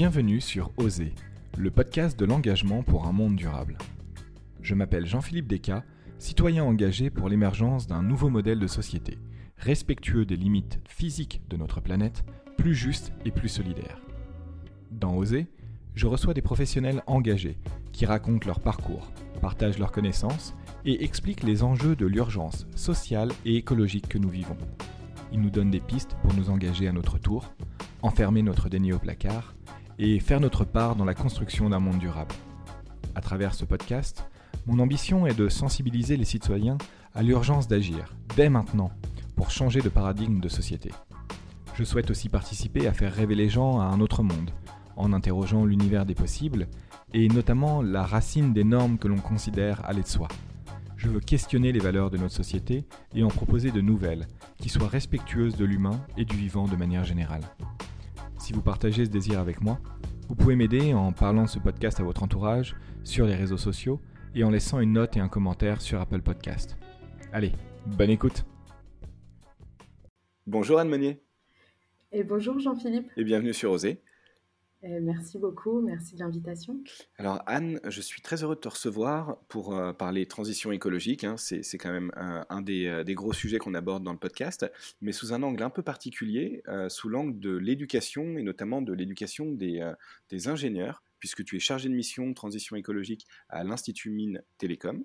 [0.00, 1.14] Bienvenue sur Oser,
[1.58, 3.76] le podcast de l'engagement pour un monde durable.
[4.62, 5.82] Je m'appelle Jean-Philippe Descas,
[6.18, 9.18] citoyen engagé pour l'émergence d'un nouveau modèle de société,
[9.58, 12.24] respectueux des limites physiques de notre planète,
[12.56, 14.00] plus juste et plus solidaire.
[14.90, 15.48] Dans Oser,
[15.94, 17.58] je reçois des professionnels engagés
[17.92, 19.12] qui racontent leur parcours,
[19.42, 20.54] partagent leurs connaissances
[20.86, 24.56] et expliquent les enjeux de l'urgence sociale et écologique que nous vivons.
[25.30, 27.52] Ils nous donnent des pistes pour nous engager à notre tour,
[28.00, 29.54] enfermer notre déni au placard
[30.02, 32.34] et faire notre part dans la construction d'un monde durable.
[33.14, 34.24] À travers ce podcast,
[34.66, 36.78] mon ambition est de sensibiliser les citoyens
[37.14, 38.90] à l'urgence d'agir, dès maintenant,
[39.36, 40.90] pour changer de paradigme de société.
[41.74, 44.50] Je souhaite aussi participer à faire rêver les gens à un autre monde,
[44.96, 46.66] en interrogeant l'univers des possibles,
[47.12, 50.28] et notamment la racine des normes que l'on considère aller de soi.
[50.96, 54.28] Je veux questionner les valeurs de notre société et en proposer de nouvelles,
[54.62, 57.42] qui soient respectueuses de l'humain et du vivant de manière générale.
[58.50, 59.78] Si vous partagez ce désir avec moi,
[60.28, 64.00] vous pouvez m'aider en parlant de ce podcast à votre entourage, sur les réseaux sociaux,
[64.34, 66.76] et en laissant une note et un commentaire sur Apple Podcast.
[67.32, 67.52] Allez,
[67.86, 68.44] bonne écoute
[70.48, 71.22] Bonjour Anne Meunier.
[72.10, 73.08] Et bonjour Jean-Philippe.
[73.16, 73.70] Et bienvenue sur
[74.82, 75.00] Oser.
[75.00, 76.80] merci beaucoup, merci de l'invitation.
[77.18, 81.24] Alors Anne, je suis très heureux de te recevoir pour euh, parler transition écologique.
[81.24, 81.36] Hein.
[81.36, 84.70] C'est, quand même un, des, euh, des, gros sujets qu'on aborde dans le podcast,
[85.00, 88.92] mais sous un angle un peu particulier, euh, sous l'angle de l'éducation et notamment de
[88.92, 89.80] l'éducation des,
[90.46, 95.04] ingénieurs puisque tu es chargé de mission transition écologique à l'Institut Mines Télécom.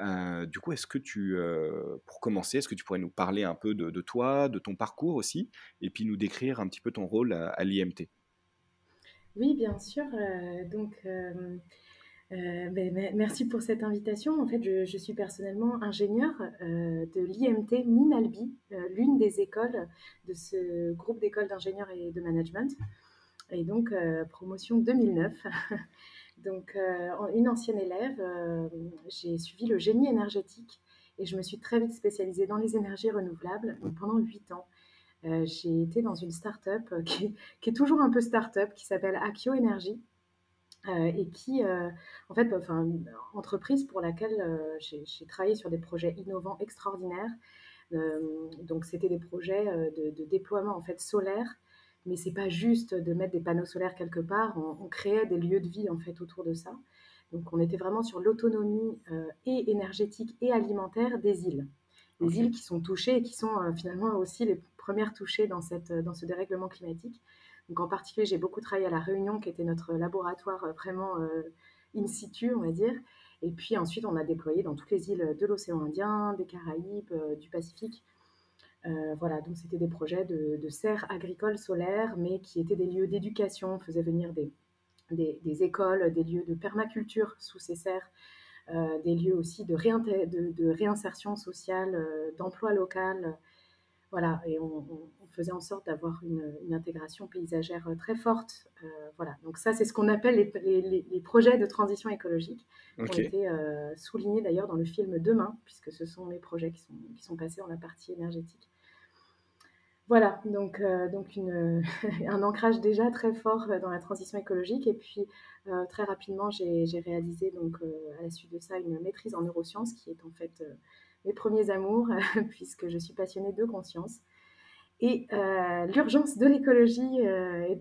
[0.00, 3.44] Euh, du coup, est-ce que tu, euh, pour commencer, est-ce que tu pourrais nous parler
[3.44, 5.48] un peu de, toi, de ton parcours aussi,
[5.80, 8.08] et puis nous décrire un petit peu ton rôle à, l'IMT
[9.36, 10.04] Oui, bien sûr.
[10.14, 10.96] Euh, donc,
[12.30, 14.40] ben, merci pour cette invitation.
[14.40, 18.54] En fait, je, suis personnellement ingénieure de l'IMT Minalbi,
[18.94, 19.88] l'une des écoles
[20.26, 22.70] de ce groupe d'écoles d'ingénieurs et de management.
[23.52, 25.32] Et donc, euh, promotion 2009.
[26.38, 28.68] donc, euh, une ancienne élève, euh,
[29.08, 30.80] j'ai suivi le génie énergétique
[31.18, 33.78] et je me suis très vite spécialisée dans les énergies renouvelables.
[34.00, 34.66] Pendant huit ans,
[35.24, 39.52] j'ai été dans une start-up qui, qui, est toujours un peu start-up, qui s'appelle Akio
[39.52, 40.00] Energy.
[40.88, 41.62] et qui,
[42.28, 42.88] en fait, enfin,
[43.34, 44.36] entreprise pour laquelle
[44.80, 47.30] j'ai travaillé sur des projets innovants extraordinaires.
[48.62, 49.64] donc, c'était des projets
[49.96, 51.46] de, déploiement en fait solaire
[52.06, 54.56] mais c'est pas juste de mettre des panneaux solaires quelque part.
[54.58, 56.72] On, créait des lieux de vie en fait autour de ça.
[57.32, 61.66] Donc on était vraiment sur l'autonomie euh, et énergétique et alimentaire des îles.
[62.20, 65.60] Les îles qui sont touchées et qui sont euh, finalement aussi les premières touchées dans,
[65.60, 67.20] cette, dans ce dérèglement climatique.
[67.68, 71.14] Donc en particulier, j'ai beaucoup travaillé à La Réunion, qui était notre laboratoire euh, vraiment
[71.96, 72.94] in situ, on va dire.
[73.42, 77.12] Et puis ensuite, on a déployé dans toutes les îles de l'océan Indien, des Caraïbes,
[77.40, 78.04] du Pacifique.
[78.86, 83.06] Euh, voilà, donc c'était des projets de, serres agricoles solaires, mais qui étaient des lieux
[83.06, 83.74] d'éducation.
[83.74, 84.52] On faisait venir des,
[85.10, 88.10] des, écoles, des lieux de permaculture sous ces serres, euh,
[89.04, 93.36] des lieux aussi de, de, réinsertion sociale, euh, d'emploi local.
[94.10, 94.86] Voilà, et on,
[95.30, 98.68] faisait en sorte d'avoir une, intégration paysagère très forte.
[99.16, 103.48] voilà, donc ça, c'est ce qu'on appelle les, projets de transition écologique, qui ont été
[103.96, 107.36] soulignés d'ailleurs dans le film Demain, puisque ce sont les projets qui sont, qui sont
[107.36, 108.71] passés dans la partie énergétique.
[110.12, 111.38] Voilà, donc, euh, donc
[112.28, 114.86] un ancrage déjà très fort euh, dans la transition écologique.
[114.86, 115.24] Et puis,
[115.68, 117.78] euh, très rapidement, j'ai réalisé, donc,
[118.18, 120.62] à la suite de ça, une maîtrise en neurosciences, qui est en fait
[121.24, 122.08] mes premiers amours,
[122.50, 124.18] puisque je suis passionnée de conscience.
[125.00, 125.28] Et
[125.94, 127.20] l'urgence de l'écologie
[127.70, 127.74] et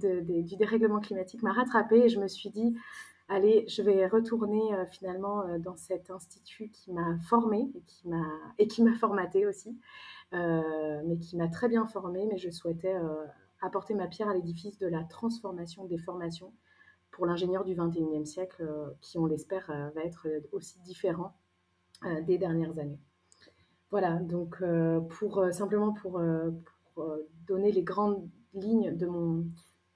[0.44, 2.74] du dérèglement climatique m'a rattrapée et je me suis dit,
[3.28, 7.69] allez, je vais retourner finalement dans cet institut qui m'a formée
[8.58, 9.78] et qui m'a formatée aussi.
[10.34, 12.25] Euh, mais qui m'a très bien formée.
[12.25, 13.25] Mais je souhaitais euh,
[13.62, 16.53] apporter ma pierre à l'édifice de la transformation des formations
[17.12, 21.36] pour l'ingénieur du 21e siècle, euh, qui, on l'espère, va être aussi différent
[22.25, 23.00] des dernières années.
[23.92, 24.63] Voilà, donc
[25.51, 26.19] simplement pour,
[27.45, 29.45] donner les grandes lignes de mon,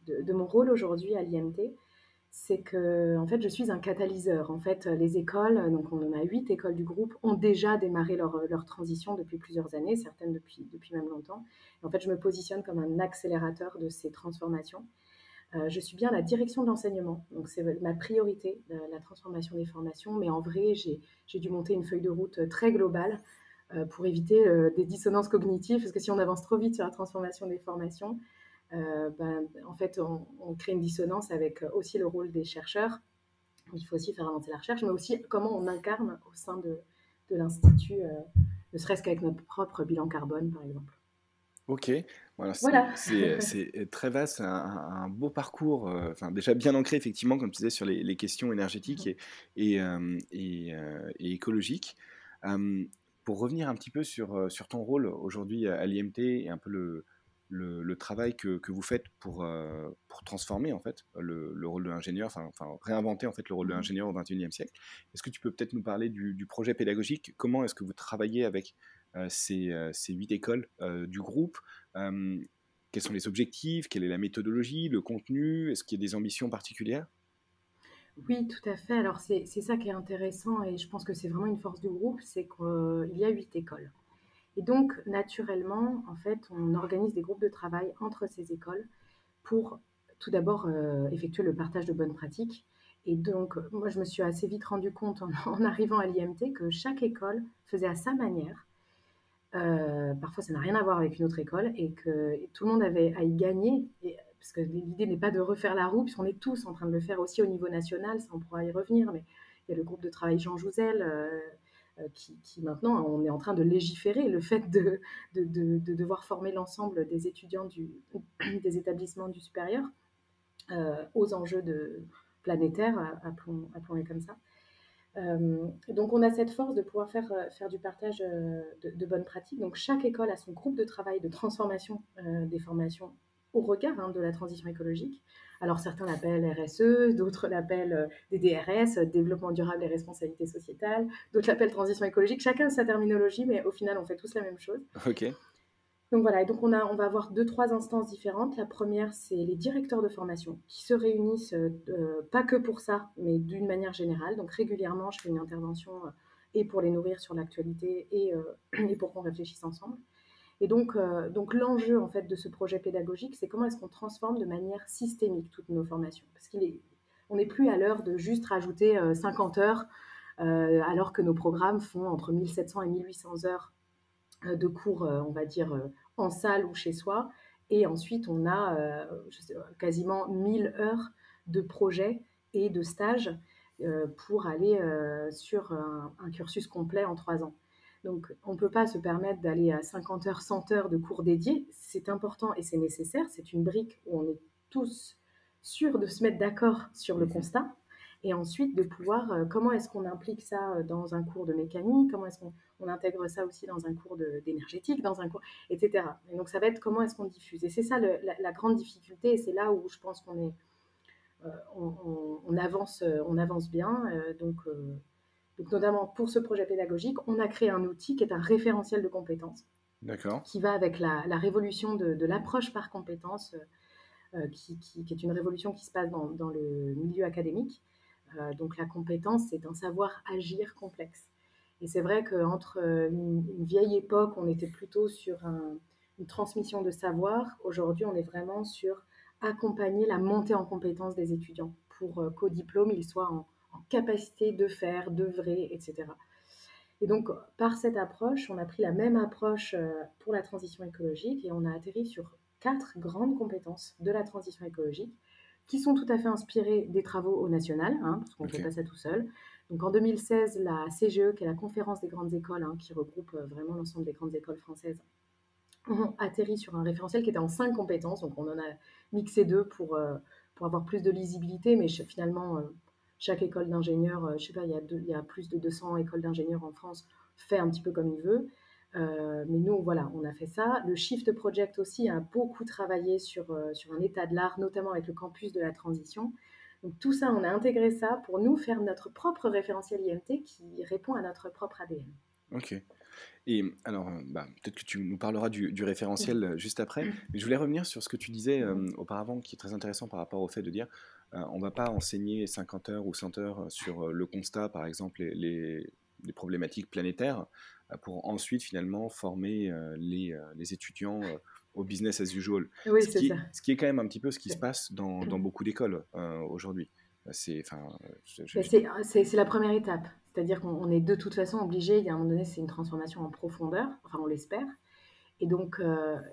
[0.06, 1.74] de mon rôle aujourd'hui à l'IMT,
[2.38, 4.52] c'est que en fait, je suis un catalyseur.
[4.52, 8.18] En fait, les écoles, donc on en a huit écoles du groupe, ont déjà démarré
[8.18, 11.44] leur, leur transition depuis plusieurs années, certaines depuis, depuis même longtemps.
[11.82, 14.86] en fait, je me positionne comme un accélérateur de ces transformations.
[15.56, 18.62] Euh, je suis bien la direction de l'enseignement, donc c'est ma priorité,
[18.92, 20.12] la, transformation des formations.
[20.12, 23.22] Mais en vrai, j'ai dû monter une feuille de route très globale
[23.74, 26.84] euh, pour éviter euh, des dissonances cognitives, parce que si on avance trop vite sur
[26.84, 28.18] la transformation des formations, euh,
[28.72, 33.00] ben, en fait, on, crée une dissonance avec aussi le rôle des chercheurs.
[33.74, 36.80] Il faut aussi faire avancer la recherche, mais aussi comment on incarne au sein de,
[37.32, 38.14] de l'Institut, euh,
[38.74, 40.94] ne serait-ce qu'avec notre propre bilan carbone, par exemple.
[41.68, 41.92] Ok,
[42.38, 42.54] voilà,
[42.96, 47.72] c'est très vaste, un, un beau parcours, enfin déjà bien ancré effectivement, comme tu disais,
[47.72, 49.82] sur les, questions énergétiques mmh et,
[50.32, 50.76] et,
[51.18, 51.98] et, écologiques.
[53.24, 56.70] pour revenir un petit peu sur, sur ton rôle aujourd'hui à l'IMT et un peu
[56.70, 57.04] le,
[57.50, 61.84] le, travail que, que, vous faites pour, euh, pour transformer en fait le, le rôle
[61.84, 63.76] de l'ingénieur, enfin, enfin, réinventer en fait le rôle de mmh.
[63.76, 64.72] l'ingénieur au XXIe siècle.
[65.14, 67.34] Est-ce que tu peux peut-être nous parler du, du projet pédagogique?
[67.38, 68.76] Comment est-ce que vous travaillez avec
[69.16, 70.68] euh, ces, euh, ces, huit écoles
[71.08, 71.58] du groupe?
[71.94, 73.90] Quels sont les objectifs?
[73.90, 75.72] Quelle est la méthodologie, le contenu?
[75.72, 77.08] Est-ce qu'il y a des ambitions particulières?
[78.30, 78.98] Oui, tout à fait.
[78.98, 81.90] Alors c'est ça qui est intéressant et je pense que c'est vraiment une force du
[81.90, 83.92] groupe, c'est qu'il y a huit écoles.
[84.58, 88.88] Et donc, naturellement, en fait, on organise des groupes de travail entre ces écoles
[89.44, 89.80] pour
[90.20, 92.66] tout d'abord euh, effectuer le partage de bonnes pratiques.
[93.06, 95.30] Et donc, moi, je me suis assez vite rendu compte en,
[95.64, 98.66] arrivant à l'IMT que chaque école faisait à sa manière.
[99.56, 102.72] Euh, parfois, ça n'a rien à voir avec une autre école et que tout le
[102.72, 103.88] monde avait à y gagner.
[104.40, 106.92] parce que l'idée n'est pas de refaire la roue, puisqu'on est tous en train de
[106.92, 109.12] le faire aussi au niveau national, ça on pourra y revenir.
[109.12, 109.24] Mais
[109.68, 111.02] il y a le groupe de travail Jean Jouzel.
[111.02, 111.40] Euh,
[112.00, 115.00] euh, qui, maintenant, on est en train de légiférer le fait de,
[115.34, 117.70] de, devoir former l'ensemble des étudiants
[118.64, 119.86] des établissements du supérieur
[120.72, 121.64] euh, aux enjeux
[122.44, 124.36] planétaires, appelons, les comme ça.
[125.16, 129.60] Euh, donc on a cette force de pouvoir faire, faire du partage de, bonnes pratiques.
[129.60, 133.14] Donc chaque école a son groupe de travail de transformation des formations
[133.54, 135.24] au regard hein, de la transition écologique.
[135.66, 141.72] Alors certains l'appellent RSE, d'autres l'appellent euh, DDRS, développement durable et responsabilité sociétale, d'autres l'appellent
[141.72, 142.40] transition écologique.
[142.40, 144.86] Chacun a sa terminologie, mais au final, on fait tous la même chose.
[145.08, 145.26] Ok.
[146.12, 148.56] Donc voilà, et donc on, a, on va avoir deux, trois instances différentes.
[148.58, 152.80] La première, c'est les directeurs de formation qui se réunissent, euh, euh, pas que pour
[152.80, 154.38] ça, mais d'une manière générale.
[154.38, 155.94] Donc régulièrement, je fais une intervention
[156.54, 158.34] et pour les nourrir sur l'actualité et,
[158.88, 159.98] et pour qu'on réfléchisse ensemble.
[160.62, 163.88] Et donc, euh, donc l'enjeu en fait de ce projet pédagogique, c'est comment est-ce qu'on
[163.88, 166.26] transforme de manière systémique toutes nos formations.
[166.34, 166.80] Parce qu'on est,
[167.30, 169.86] n'est plus à l'heure de juste rajouter 50 euh, heures,
[170.40, 173.74] euh, alors que nos programmes font entre 1700 et 1800 heures
[174.46, 175.74] de cours, on va dire,
[176.18, 177.32] en salle ou chez soi.
[177.72, 179.08] Et ensuite, on a
[179.80, 181.10] quasiment 1000 heures
[181.48, 182.22] de projets
[182.54, 183.36] et de stages
[184.28, 184.80] pour aller
[185.32, 187.56] sur un cursus complet en trois ans.
[188.06, 191.24] Donc, on ne peut pas se permettre d'aller à 50 heures, 100 heures de cours
[191.24, 191.66] dédiés.
[191.72, 193.26] C'est important et c'est nécessaire.
[193.32, 195.18] C'est une brique où on est tous
[195.64, 197.34] sûrs de se mettre d'accord sur le mhm.
[197.34, 197.76] constat.
[198.24, 201.54] Et ensuite, de pouvoir, euh, comment est-ce qu'on implique ça euh, dans un cours de
[201.54, 202.12] mécanique?
[202.12, 205.42] Comment est-ce qu'on intègre ça aussi dans un cours d'énergétique, dans un cours,
[205.72, 206.06] etc.
[206.32, 207.64] Et donc, ça va être comment est-ce qu'on diffuse.
[207.64, 209.34] Et c'est ça la, grande difficulté.
[209.34, 210.54] Et c'est là où je pense qu'on est,
[211.46, 214.04] euh, on, avance, on avance bien.
[214.40, 214.58] donc,
[215.58, 219.02] donc, notamment pour ce projet pédagogique, on a créé un outil qui est un référentiel
[219.02, 219.66] de compétences.
[220.44, 223.56] Qui va avec la, révolution de, l'approche par compétences,
[224.36, 227.82] euh, euh, qui, est une révolution qui se passe dans, le milieu académique.
[228.38, 231.30] Euh, donc la compétence, c'est un savoir agir complexe.
[231.82, 235.38] Et c'est vrai qu'entre une, une, vieille époque, on était plutôt sur
[236.20, 237.58] une transmission de savoir.
[237.64, 239.06] Aujourd'hui, on est vraiment sur
[239.42, 243.48] accompagner la montée en compétences des étudiants pour qu'au diplôme, ils soient en,
[243.90, 246.06] capacité de faire, d'œuvrer, etc.
[247.02, 250.84] Et donc, par cette approche, on a pris la même approche euh, pour la transition
[250.84, 255.14] écologique et on a atterri sur quatre grandes compétences de la transition écologique
[255.68, 258.62] qui sont tout à fait inspirées des travaux au national, hein, parce qu'on ne fait
[258.62, 259.28] pas ça tout seul.
[259.70, 263.34] Donc en 2016, la CGE, qui est la conférence des grandes écoles, hein, qui regroupe
[263.34, 265.02] euh, vraiment l'ensemble des grandes écoles françaises,
[265.88, 268.22] ont atterri sur un référentiel qui était en cinq compétences.
[268.22, 268.74] Donc on en a
[269.12, 270.16] mixé deux pour, euh,
[270.54, 272.60] pour avoir plus de lisibilité, mais finalement,
[273.20, 275.58] chaque école d'ingénieurs, euh, je sais pas, il y, a il y a plus de
[275.58, 277.08] 200 écoles d'ingénieurs en France,
[277.38, 278.48] fait un petit peu comme il veut.
[278.96, 280.82] Euh, mais nous, voilà, on a fait ça.
[280.88, 284.92] Le Shift Project aussi a beaucoup travaillé sur, euh, sur un état de l'art, notamment
[284.92, 286.32] avec le campus de la transition.
[286.82, 290.84] Donc tout ça, on a intégré ça pour nous faire notre propre référentiel IMT qui
[290.84, 292.06] répond à notre propre ADN.
[292.52, 292.76] Ok.
[293.48, 297.44] Et alors, bah, peut-être que tu nous parleras du, du référentiel juste après, mais je
[297.44, 298.64] voulais revenir sur ce que tu disais
[298.98, 300.88] auparavant, qui est très intéressant par rapport au fait de dire
[301.34, 304.86] on ne va pas enseigner 50 heures ou 100 heures sur euh, le constat, par
[304.86, 305.90] exemple, les,
[306.34, 307.46] problématiques planétaires,
[307.92, 310.34] euh, pour ensuite finalement former les,
[310.72, 311.22] étudiants
[311.74, 312.70] au business as usual.
[312.86, 313.36] Oui, ce, qui, ça.
[313.52, 316.06] ce qui est quand même un petit peu ce qui se passe dans, beaucoup d'écoles
[316.50, 316.90] aujourd'hui.
[317.32, 317.64] C'est
[319.34, 320.08] la première étape.
[320.34, 322.68] C'est-à-dire qu'on est de toute façon obligé, il y a un moment donné, c'est une
[322.68, 324.66] transformation en profondeur, enfin on l'espère.
[325.40, 325.82] Et donc,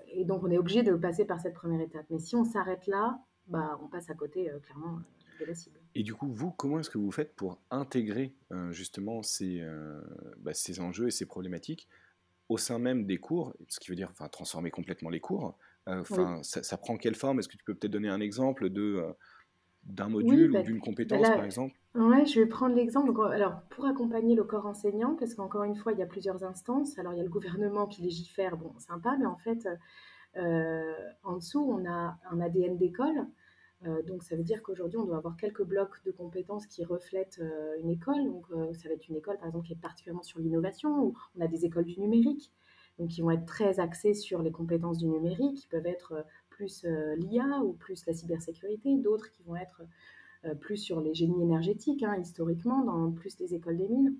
[0.07, 2.05] et donc on est obligé de passer par cette première étape.
[2.09, 5.55] Mais si on s'arrête là, bah, on passe à côté euh, clairement euh, de la
[5.55, 5.79] cible.
[5.95, 9.63] Et du coup, vous, comment est-ce que vous faites pour intégrer euh, justement ces,
[10.37, 11.87] bah, ces enjeux et ces problématiques
[12.49, 15.57] au sein même des cours, ce qui veut dire enfin, transformer complètement les cours.
[15.87, 17.39] Enfin, ça, prend quelle forme?
[17.39, 19.03] Est-ce que tu peux peut-être donner un exemple de
[19.83, 21.77] d'un module ou bah, d'une compétence, bah par exemple?
[21.95, 23.11] Oui, je vais prendre l'exemple.
[23.33, 26.97] Alors, pour accompagner le corps enseignant, parce qu'encore une fois, il y a plusieurs instances.
[26.99, 29.67] Alors, il y a le gouvernement qui légifère, bon, sympa, mais en fait,
[30.35, 33.27] en dessous, on a un ADN d'école.
[33.85, 37.39] Euh, donc, ça veut dire qu'aujourd'hui, on doit avoir quelques blocs de compétences qui reflètent
[37.41, 38.25] euh, une école.
[38.25, 41.41] Donc, ça va être une école, par exemple, qui est particulièrement sur l'innovation, ou on
[41.41, 42.51] a des écoles du numérique,
[42.97, 46.85] donc qui vont être très axées sur les compétences du numérique, qui peuvent être plus
[47.17, 49.81] l'IA ou plus la cybersécurité, d'autres qui vont être
[50.59, 54.15] plus sur les génies énergétiques, hein, historiquement, dans plus les écoles des mines.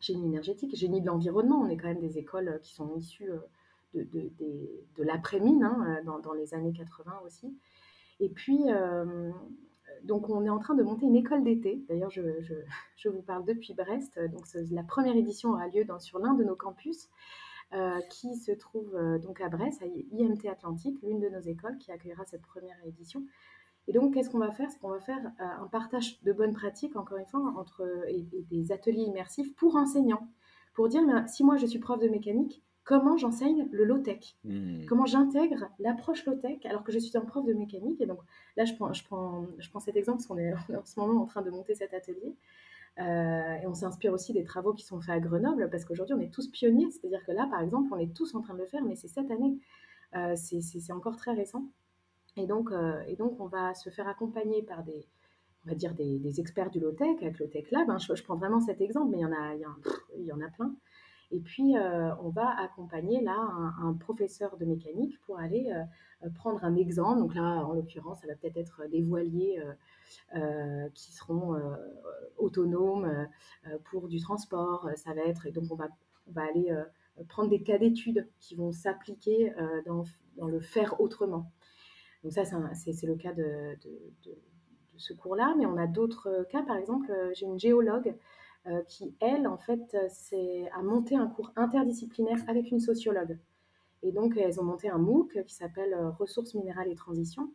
[0.00, 3.30] Génie énergétique, génie de l'environnement, on est quand même des écoles qui sont issues
[3.94, 4.30] de, de,
[4.96, 7.56] de l'après-mine, hein, dans, les années 80 aussi.
[8.20, 8.64] Et puis,
[10.04, 11.82] donc on est en train de monter une école d'été.
[11.88, 12.54] D'ailleurs, je, je,
[12.96, 14.18] je, vous parle depuis Brest.
[14.30, 17.08] Donc la première édition aura lieu dans, sur l'un de nos campus.
[17.72, 21.78] Euh, qui se trouve euh, donc à Brest, à IMT Atlantique, l'une de nos écoles
[21.78, 23.24] qui accueillera cette première édition.
[23.86, 24.68] Et donc, qu'est-ce qu'on va faire?
[24.72, 28.26] C'est qu'on va faire euh, un partage de bonnes pratiques, encore une fois, entre, et,
[28.50, 30.26] des ateliers immersifs pour enseignants.
[30.74, 34.86] Pour dire, ben, si moi je suis prof de mécanique, comment j'enseigne le low-tech mmh.
[34.86, 38.18] Comment j'intègre l'approche low-tech alors que je suis un prof de mécanique Et donc,
[38.56, 41.22] là, je prends, je prends, je prends cet exemple parce qu'on est en ce moment
[41.22, 42.34] en train de monter cet atelier.
[42.98, 46.20] Euh, et on s'inspire aussi des travaux qui sont faits à Grenoble, parce qu'aujourd'hui, on
[46.20, 46.90] est tous pionniers.
[46.90, 49.06] C'est-à-dire que là, par exemple, on est tous en train de le faire, mais c'est
[49.06, 49.56] cette année.
[50.16, 51.64] Euh, c'est encore très récent.
[52.36, 55.06] Et donc, euh, et donc, on va se faire accompagner par des,
[55.64, 57.88] on va dire des, experts du low-tech, avec le Tech Lab.
[57.88, 57.98] Hein.
[57.98, 60.40] Je, prends vraiment cet exemple, mais il y en a, il y, il y en
[60.40, 60.74] a plein.
[61.30, 61.74] Et puis,
[62.22, 63.36] on va accompagner là
[63.82, 65.72] un, professeur de mécanique pour aller
[66.34, 67.20] prendre un exemple.
[67.20, 69.62] Donc là, en l'occurrence, ça va peut-être être des voiliers
[70.34, 71.74] euh, qui seront euh,
[72.36, 73.04] autonomes
[73.66, 74.88] euh, pour du transport.
[74.96, 75.88] Ça va être, et donc on va,
[76.28, 76.72] on va aller
[77.28, 79.52] prendre des cas d'études qui vont s'appliquer
[79.86, 80.04] dans,
[80.36, 81.50] dans, le faire autrement.
[82.22, 83.76] Donc ça, c'est le cas de,
[84.96, 86.62] ce cours-là, mais on a d'autres cas.
[86.62, 88.14] Par exemple, j'ai une géologue
[88.88, 89.96] qui, elle, en fait,
[90.72, 93.38] a monté un cours interdisciplinaire avec une sociologue.
[94.02, 97.50] Et donc, elles ont monté un MOOC qui s'appelle Ressources minérales et transition,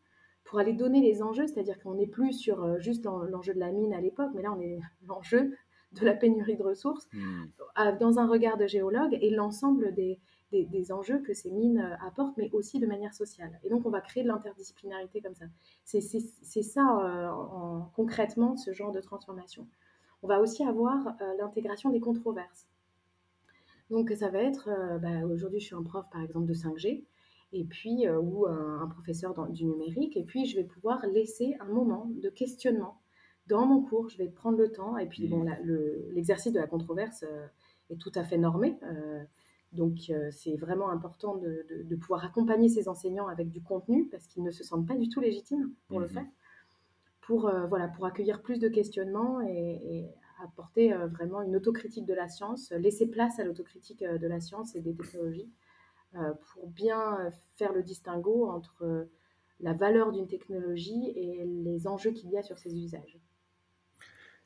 [0.46, 3.72] pour aller donner les enjeux, c'est-à-dire qu'on n'est plus sur euh, juste l'enjeu de la
[3.72, 5.54] mine à l'époque, mais là on est l'enjeu
[5.92, 7.98] de la pénurie de ressources hmm.
[8.00, 10.20] dans un regard de géologue et l'ensemble des,
[10.52, 13.60] des, enjeux que ces mines euh, apportent, mais aussi de manière sociale.
[13.64, 15.46] Et donc on va créer de l'interdisciplinarité comme ça.
[15.84, 19.68] C'est ça euh, en, concrètement ce genre de transformation.
[20.24, 22.68] On va aussi avoir l'intégration des controverses.
[23.90, 24.70] Donc ça va être,
[25.02, 27.04] bah, aujourd'hui je suis un prof par exemple de 5G,
[27.56, 30.18] et puis, euh, ou un, professeur du numérique.
[30.18, 33.00] Et puis, je vais pouvoir laisser un moment de questionnement
[33.48, 34.10] dans mon cours.
[34.10, 34.98] Je vais prendre le temps.
[34.98, 35.58] Et puis, bon, mmh.
[36.12, 37.48] l'exercice de la controverse euh,
[37.90, 38.78] est tout à fait normé.
[38.84, 39.24] Euh,
[39.72, 44.52] donc, c'est vraiment important de, pouvoir accompagner ces enseignants avec du contenu parce qu'ils ne
[44.52, 46.26] se sentent pas du tout légitimes pour le mmh faire.
[47.28, 50.06] Pour, voilà, pour accueillir plus de questionnements et,
[50.44, 54.82] apporter vraiment une autocritique de la science, laisser place à l'autocritique de la science et
[54.82, 55.50] des technologies
[56.18, 59.12] euh, pour bien faire le distinguo entre euh,
[59.60, 63.20] la valeur d'une technologie et les enjeux qu'il y a sur ses usages.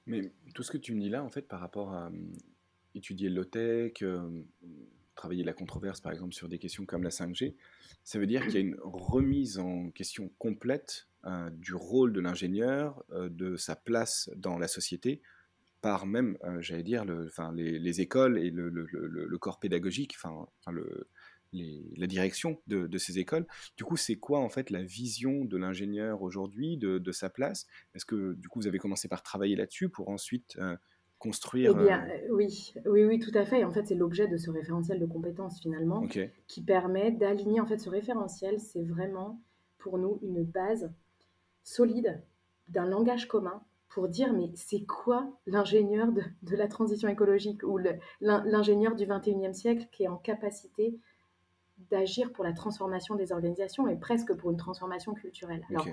[0.07, 2.11] Mais tout ce que tu me dis là, en fait, par rapport à euh,
[2.95, 4.03] étudier le tech
[5.13, 7.53] travailler la controverse, par exemple, sur des questions comme la 5G,
[8.03, 11.08] ça veut dire qu'il y a une remise en question complète
[11.51, 15.21] du rôle de l'ingénieur, de sa place dans la société,
[15.81, 20.47] par même, j'allais dire, le, les, écoles et le, le, le corps pédagogique, enfin,
[21.53, 23.45] la direction de, ces écoles.
[23.77, 27.65] Du coup, c'est quoi en fait la vision de l'ingénieur aujourd'hui, de, sa place?
[27.95, 30.75] Est-ce que du coup, vous avez commencé par travailler là-dessus pour ensuite euh,
[31.17, 33.63] construire eh bien, euh, oui, oui, oui, tout à fait.
[33.63, 36.07] En fait, c'est l'objet de ce référentiel de compétences finalement,
[36.47, 38.59] qui permet d'aligner en fait ce référentiel.
[38.59, 39.41] C'est vraiment
[39.79, 40.91] pour nous une base
[41.63, 42.21] solide
[42.67, 47.79] d'un langage commun pour dire mais c'est quoi l'ingénieur de, de, la transition écologique ou
[48.21, 50.99] l'ingénieur du 21e siècle qui est en capacité
[51.89, 55.65] d'agir pour la transformation des organisations et presque pour une transformation culturelle?
[55.69, 55.87] Alors,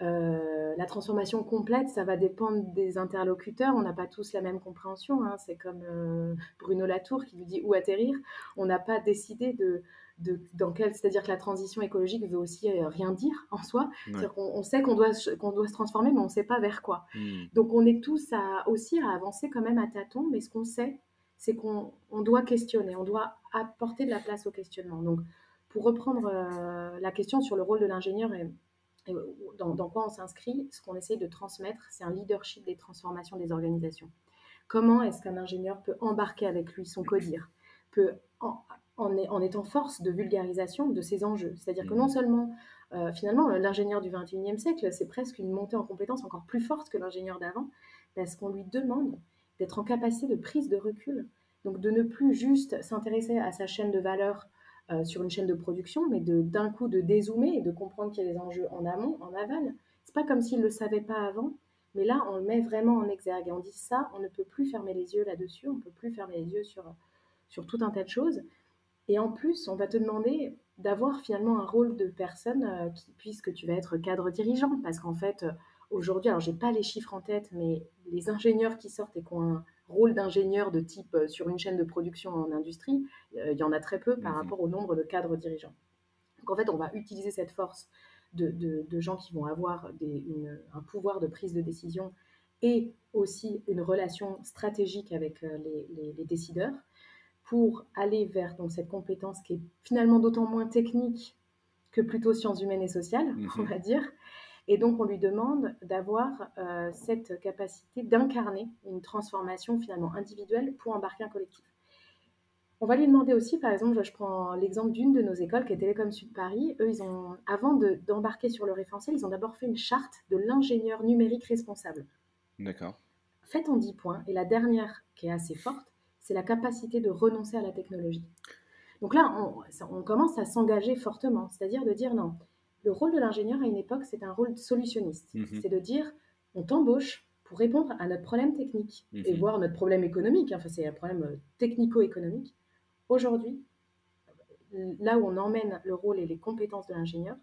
[0.00, 3.74] euh, la transformation complète, ça va dépendre des interlocuteurs.
[3.74, 5.24] On n'a pas tous la même compréhension.
[5.24, 5.36] Hein.
[5.38, 8.16] C'est comme euh, Bruno Latour qui nous dit où atterrir?
[8.56, 9.82] On n'a pas décidé de,
[10.20, 13.90] de dans quel, c'est-à-dire que la transition écologique veut aussi euh, rien dire en soi.
[14.36, 17.06] on sait qu'on doit, qu'on doit se transformer, mais on ne sait pas vers quoi.
[17.14, 17.44] Hmm.
[17.54, 20.64] Donc on est tous à, aussi à avancer quand même à tâtons, mais ce qu'on
[20.64, 20.98] sait,
[21.38, 25.02] c'est qu'on doit questionner, on doit apporter de la place au questionnement.
[25.02, 25.20] Donc,
[25.68, 28.50] pour reprendre euh, la question sur le rôle de l'ingénieur et,
[29.58, 33.52] dans, quoi on s'inscrit, ce qu'on essaye de transmettre, c'est un leadership des transformations des
[33.52, 34.10] organisations.
[34.66, 37.50] Comment est-ce qu'un ingénieur peut embarquer avec lui son codir,
[37.90, 38.60] peut en,
[38.98, 41.54] en, étant force de vulgarisation de ces enjeux.
[41.56, 42.10] C'est-à-dire que non Mhm.
[42.10, 42.54] seulement,
[42.92, 46.88] euh, finalement, l'ingénieur du 21e siècle, c'est presque une montée en compétence encore plus forte
[46.90, 47.68] que l'ingénieur d'avant,
[48.14, 49.18] parce qu'on lui demande
[49.58, 51.28] d'être en capacité de prise de recul,
[51.64, 54.48] donc de ne plus juste s'intéresser à sa chaîne de valeur
[54.90, 58.24] euh, sur une chaîne de production, mais d'un coup de dézoomer et de comprendre qu'il
[58.24, 59.74] y a des enjeux en amont, en aval.
[60.04, 61.52] C'est pas comme s'il ne le savait pas avant,
[61.94, 63.48] mais là, on le met vraiment en exergue.
[63.48, 65.90] Et on dit ça, on ne peut plus fermer les yeux là-dessus, on ne peut
[65.90, 66.84] plus fermer les yeux sur,
[67.48, 68.40] sur tout un tas de choses.
[69.08, 73.10] Et en plus, on va te demander d'avoir finalement un rôle de personne, euh, qui,
[73.18, 74.78] puisque tu vas être cadre dirigeant.
[74.82, 75.50] Parce qu'en fait, euh,
[75.90, 79.32] aujourd'hui, alors j'ai pas les chiffres en tête, mais les ingénieurs qui sortent et qui
[79.32, 83.02] ont un rôle d'ingénieur de type euh, sur une chaîne de production en industrie,
[83.34, 84.38] il y en a très peu par Mhm.
[84.38, 85.74] rapport au nombre de cadres dirigeants.
[86.40, 87.88] Donc en fait, on va utiliser cette force
[88.34, 92.12] de, de- de gens qui vont avoir des- une- un pouvoir de prise de décision
[92.62, 96.74] et aussi une relation stratégique avec les, les- les décideurs
[97.48, 101.36] pour aller vers donc, cette compétence qui est finalement d'autant moins technique
[101.92, 103.48] que plutôt sciences humaines et sociales, Mhm.
[103.58, 104.02] on va dire.
[104.70, 110.94] Et donc on lui demande d'avoir euh, cette capacité d'incarner une transformation finalement individuelle pour
[110.94, 111.64] embarquer un collectif.
[112.80, 115.72] On va lui demander aussi, par exemple, je prends l'exemple d'une de nos écoles qui
[115.72, 116.76] est Télécom Sud Paris.
[116.80, 120.14] Eux, ils ont, avant de- d'embarquer sur le référentiel, ils ont d'abord fait une charte
[120.30, 122.06] de l'ingénieur numérique responsable
[122.60, 123.00] D'accord.
[123.42, 124.22] faite en 10 points.
[124.28, 125.90] Et la dernière, qui est assez forte,
[126.28, 128.22] c'est la capacité de renoncer à la technologie.
[129.00, 129.34] Donc là,
[129.90, 132.34] on, commence à s'engager fortement, c'est-à-dire de dire non.
[132.84, 135.34] Le rôle de l'ingénieur à une époque, c'est un rôle solutionniste.
[135.34, 135.62] Mhm.
[135.62, 136.04] C'est de dire,
[136.54, 139.38] on t'embauche pour répondre à notre problème technique et Mhm.
[139.38, 140.52] voir notre problème économique.
[140.54, 142.54] Enfin, c'est un problème euh, technico-économique.
[143.08, 143.64] Aujourd'hui,
[145.00, 147.38] là où on emmène le rôle et les compétences de l'ingénieur,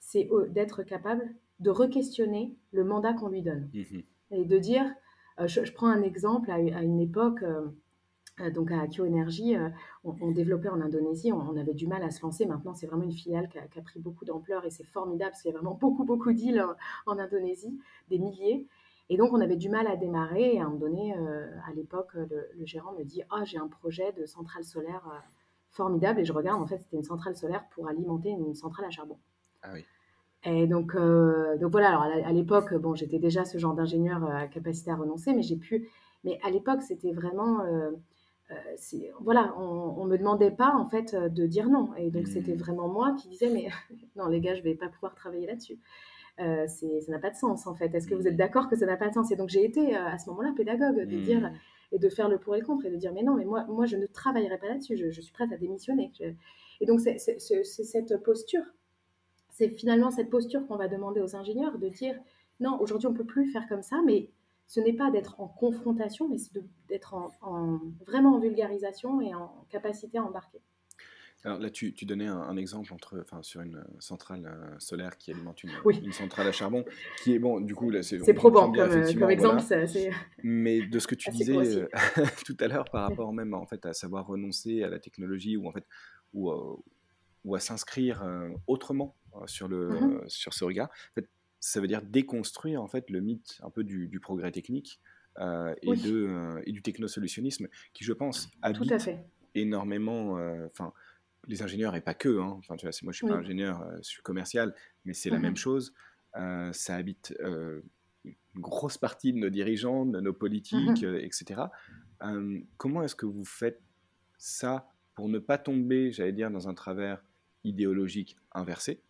[0.00, 4.02] c'est euh, d'être capable de re-questionner le mandat qu'on lui donne Mhm.
[4.32, 4.84] et de dire,
[5.40, 7.42] euh, je, prends un exemple, à, une époque,
[8.50, 9.68] donc à Akio Energy, euh,
[10.04, 12.46] on, on développait en Indonésie, on, on avait du mal à se lancer.
[12.46, 15.30] Maintenant, c'est vraiment une filiale qui a, qui a pris beaucoup d'ampleur et c'est formidable
[15.30, 18.66] parce qu'il y a vraiment beaucoup, beaucoup d'îles en, en Indonésie, des milliers.
[19.10, 20.54] Et donc, on avait du mal à démarrer.
[20.54, 23.58] Et à un moment donné, euh, à l'époque, le, le gérant me dit Ah, j'ai
[23.58, 25.18] un projet de centrale solaire euh,
[25.70, 26.20] formidable.
[26.20, 29.18] Et je regarde, en fait, c'était une centrale solaire pour alimenter une centrale à charbon.
[29.62, 29.84] Ah oui.
[30.44, 34.36] Et donc, euh, donc voilà, alors à l'époque, bon, j'étais déjà ce genre d'ingénieur euh,
[34.36, 35.88] à capacité à renoncer, mais j'ai pu.
[36.24, 37.64] Mais à l'époque, c'était vraiment.
[38.50, 38.54] Euh,
[39.20, 41.90] voilà, on, on me demandait pas en fait euh, de dire non.
[41.96, 43.68] Et donc, c'était vraiment moi qui disais, mais
[44.16, 45.78] non, les gars, je vais pas pouvoir travailler là-dessus.
[46.40, 47.94] Euh, ça n'a pas de sens en fait.
[47.94, 49.30] Est-ce que vous êtes d'accord que ça n'a pas de sens?
[49.32, 51.52] Et donc, j'ai été euh, à ce moment-là pédagogue de dire
[51.92, 53.64] et de faire le pour et le contre et de dire mais non mais moi
[53.68, 56.26] moi je ne travaillerai pas là-dessus je, je suis prête à démissionner Je-
[56.80, 58.62] et donc c'est c'est- c'est- c'est cette posture
[59.50, 62.14] c'est finalement cette posture qu'on va demander aux ingénieurs de dire
[62.60, 64.30] non aujourd'hui on peut plus faire comme ça mais
[64.68, 66.52] ce n'est pas d'être en confrontation mais c'est
[66.88, 70.60] d'être en, en- vraiment en vulgarisation et en capacité à embarquer
[71.44, 75.16] Alors là, tu, tu donnais un, un exemple entre, enfin, sur une centrale euh, solaire
[75.18, 76.02] qui alimente une, Oui.
[76.02, 76.84] une centrale à charbon,
[77.22, 79.62] qui est bon, du coup, là, c'est probant bien, comme, euh, comme exemple voilà.
[79.62, 80.10] ça, c'est
[80.42, 81.88] Mais de ce que tu disais euh,
[82.46, 85.68] tout à l'heure par rapport même en fait à savoir renoncer à la technologie ou
[85.68, 85.84] en fait
[86.32, 86.50] ou,
[87.44, 88.24] ou à s'inscrire
[88.66, 90.20] autrement sur le Mhm.
[90.22, 93.70] euh, sur ce regard, en fait, ça veut dire déconstruire en fait le mythe un
[93.70, 95.00] peu du, du progrès technique
[95.38, 96.00] euh, et Oui.
[96.00, 100.92] de euh, et du technosolutionnisme qui je pense tout à habite fait énormément euh, enfin
[101.46, 102.60] les ingénieurs et pas que hein.
[102.62, 105.42] tu vois moi je suis pas ingénieur euh, je suis commercial mais c'est la Mhm.
[105.42, 105.94] même chose
[106.36, 107.80] Euh, ça habite euh,
[108.24, 111.62] une grosse partie de nos dirigeants de nos politiques euh, etc
[112.22, 113.80] Euh, comment est-ce que vous faites
[114.38, 117.22] ça pour ne pas tomber j'allais dire dans un travers
[117.64, 119.02] idéologique inversé.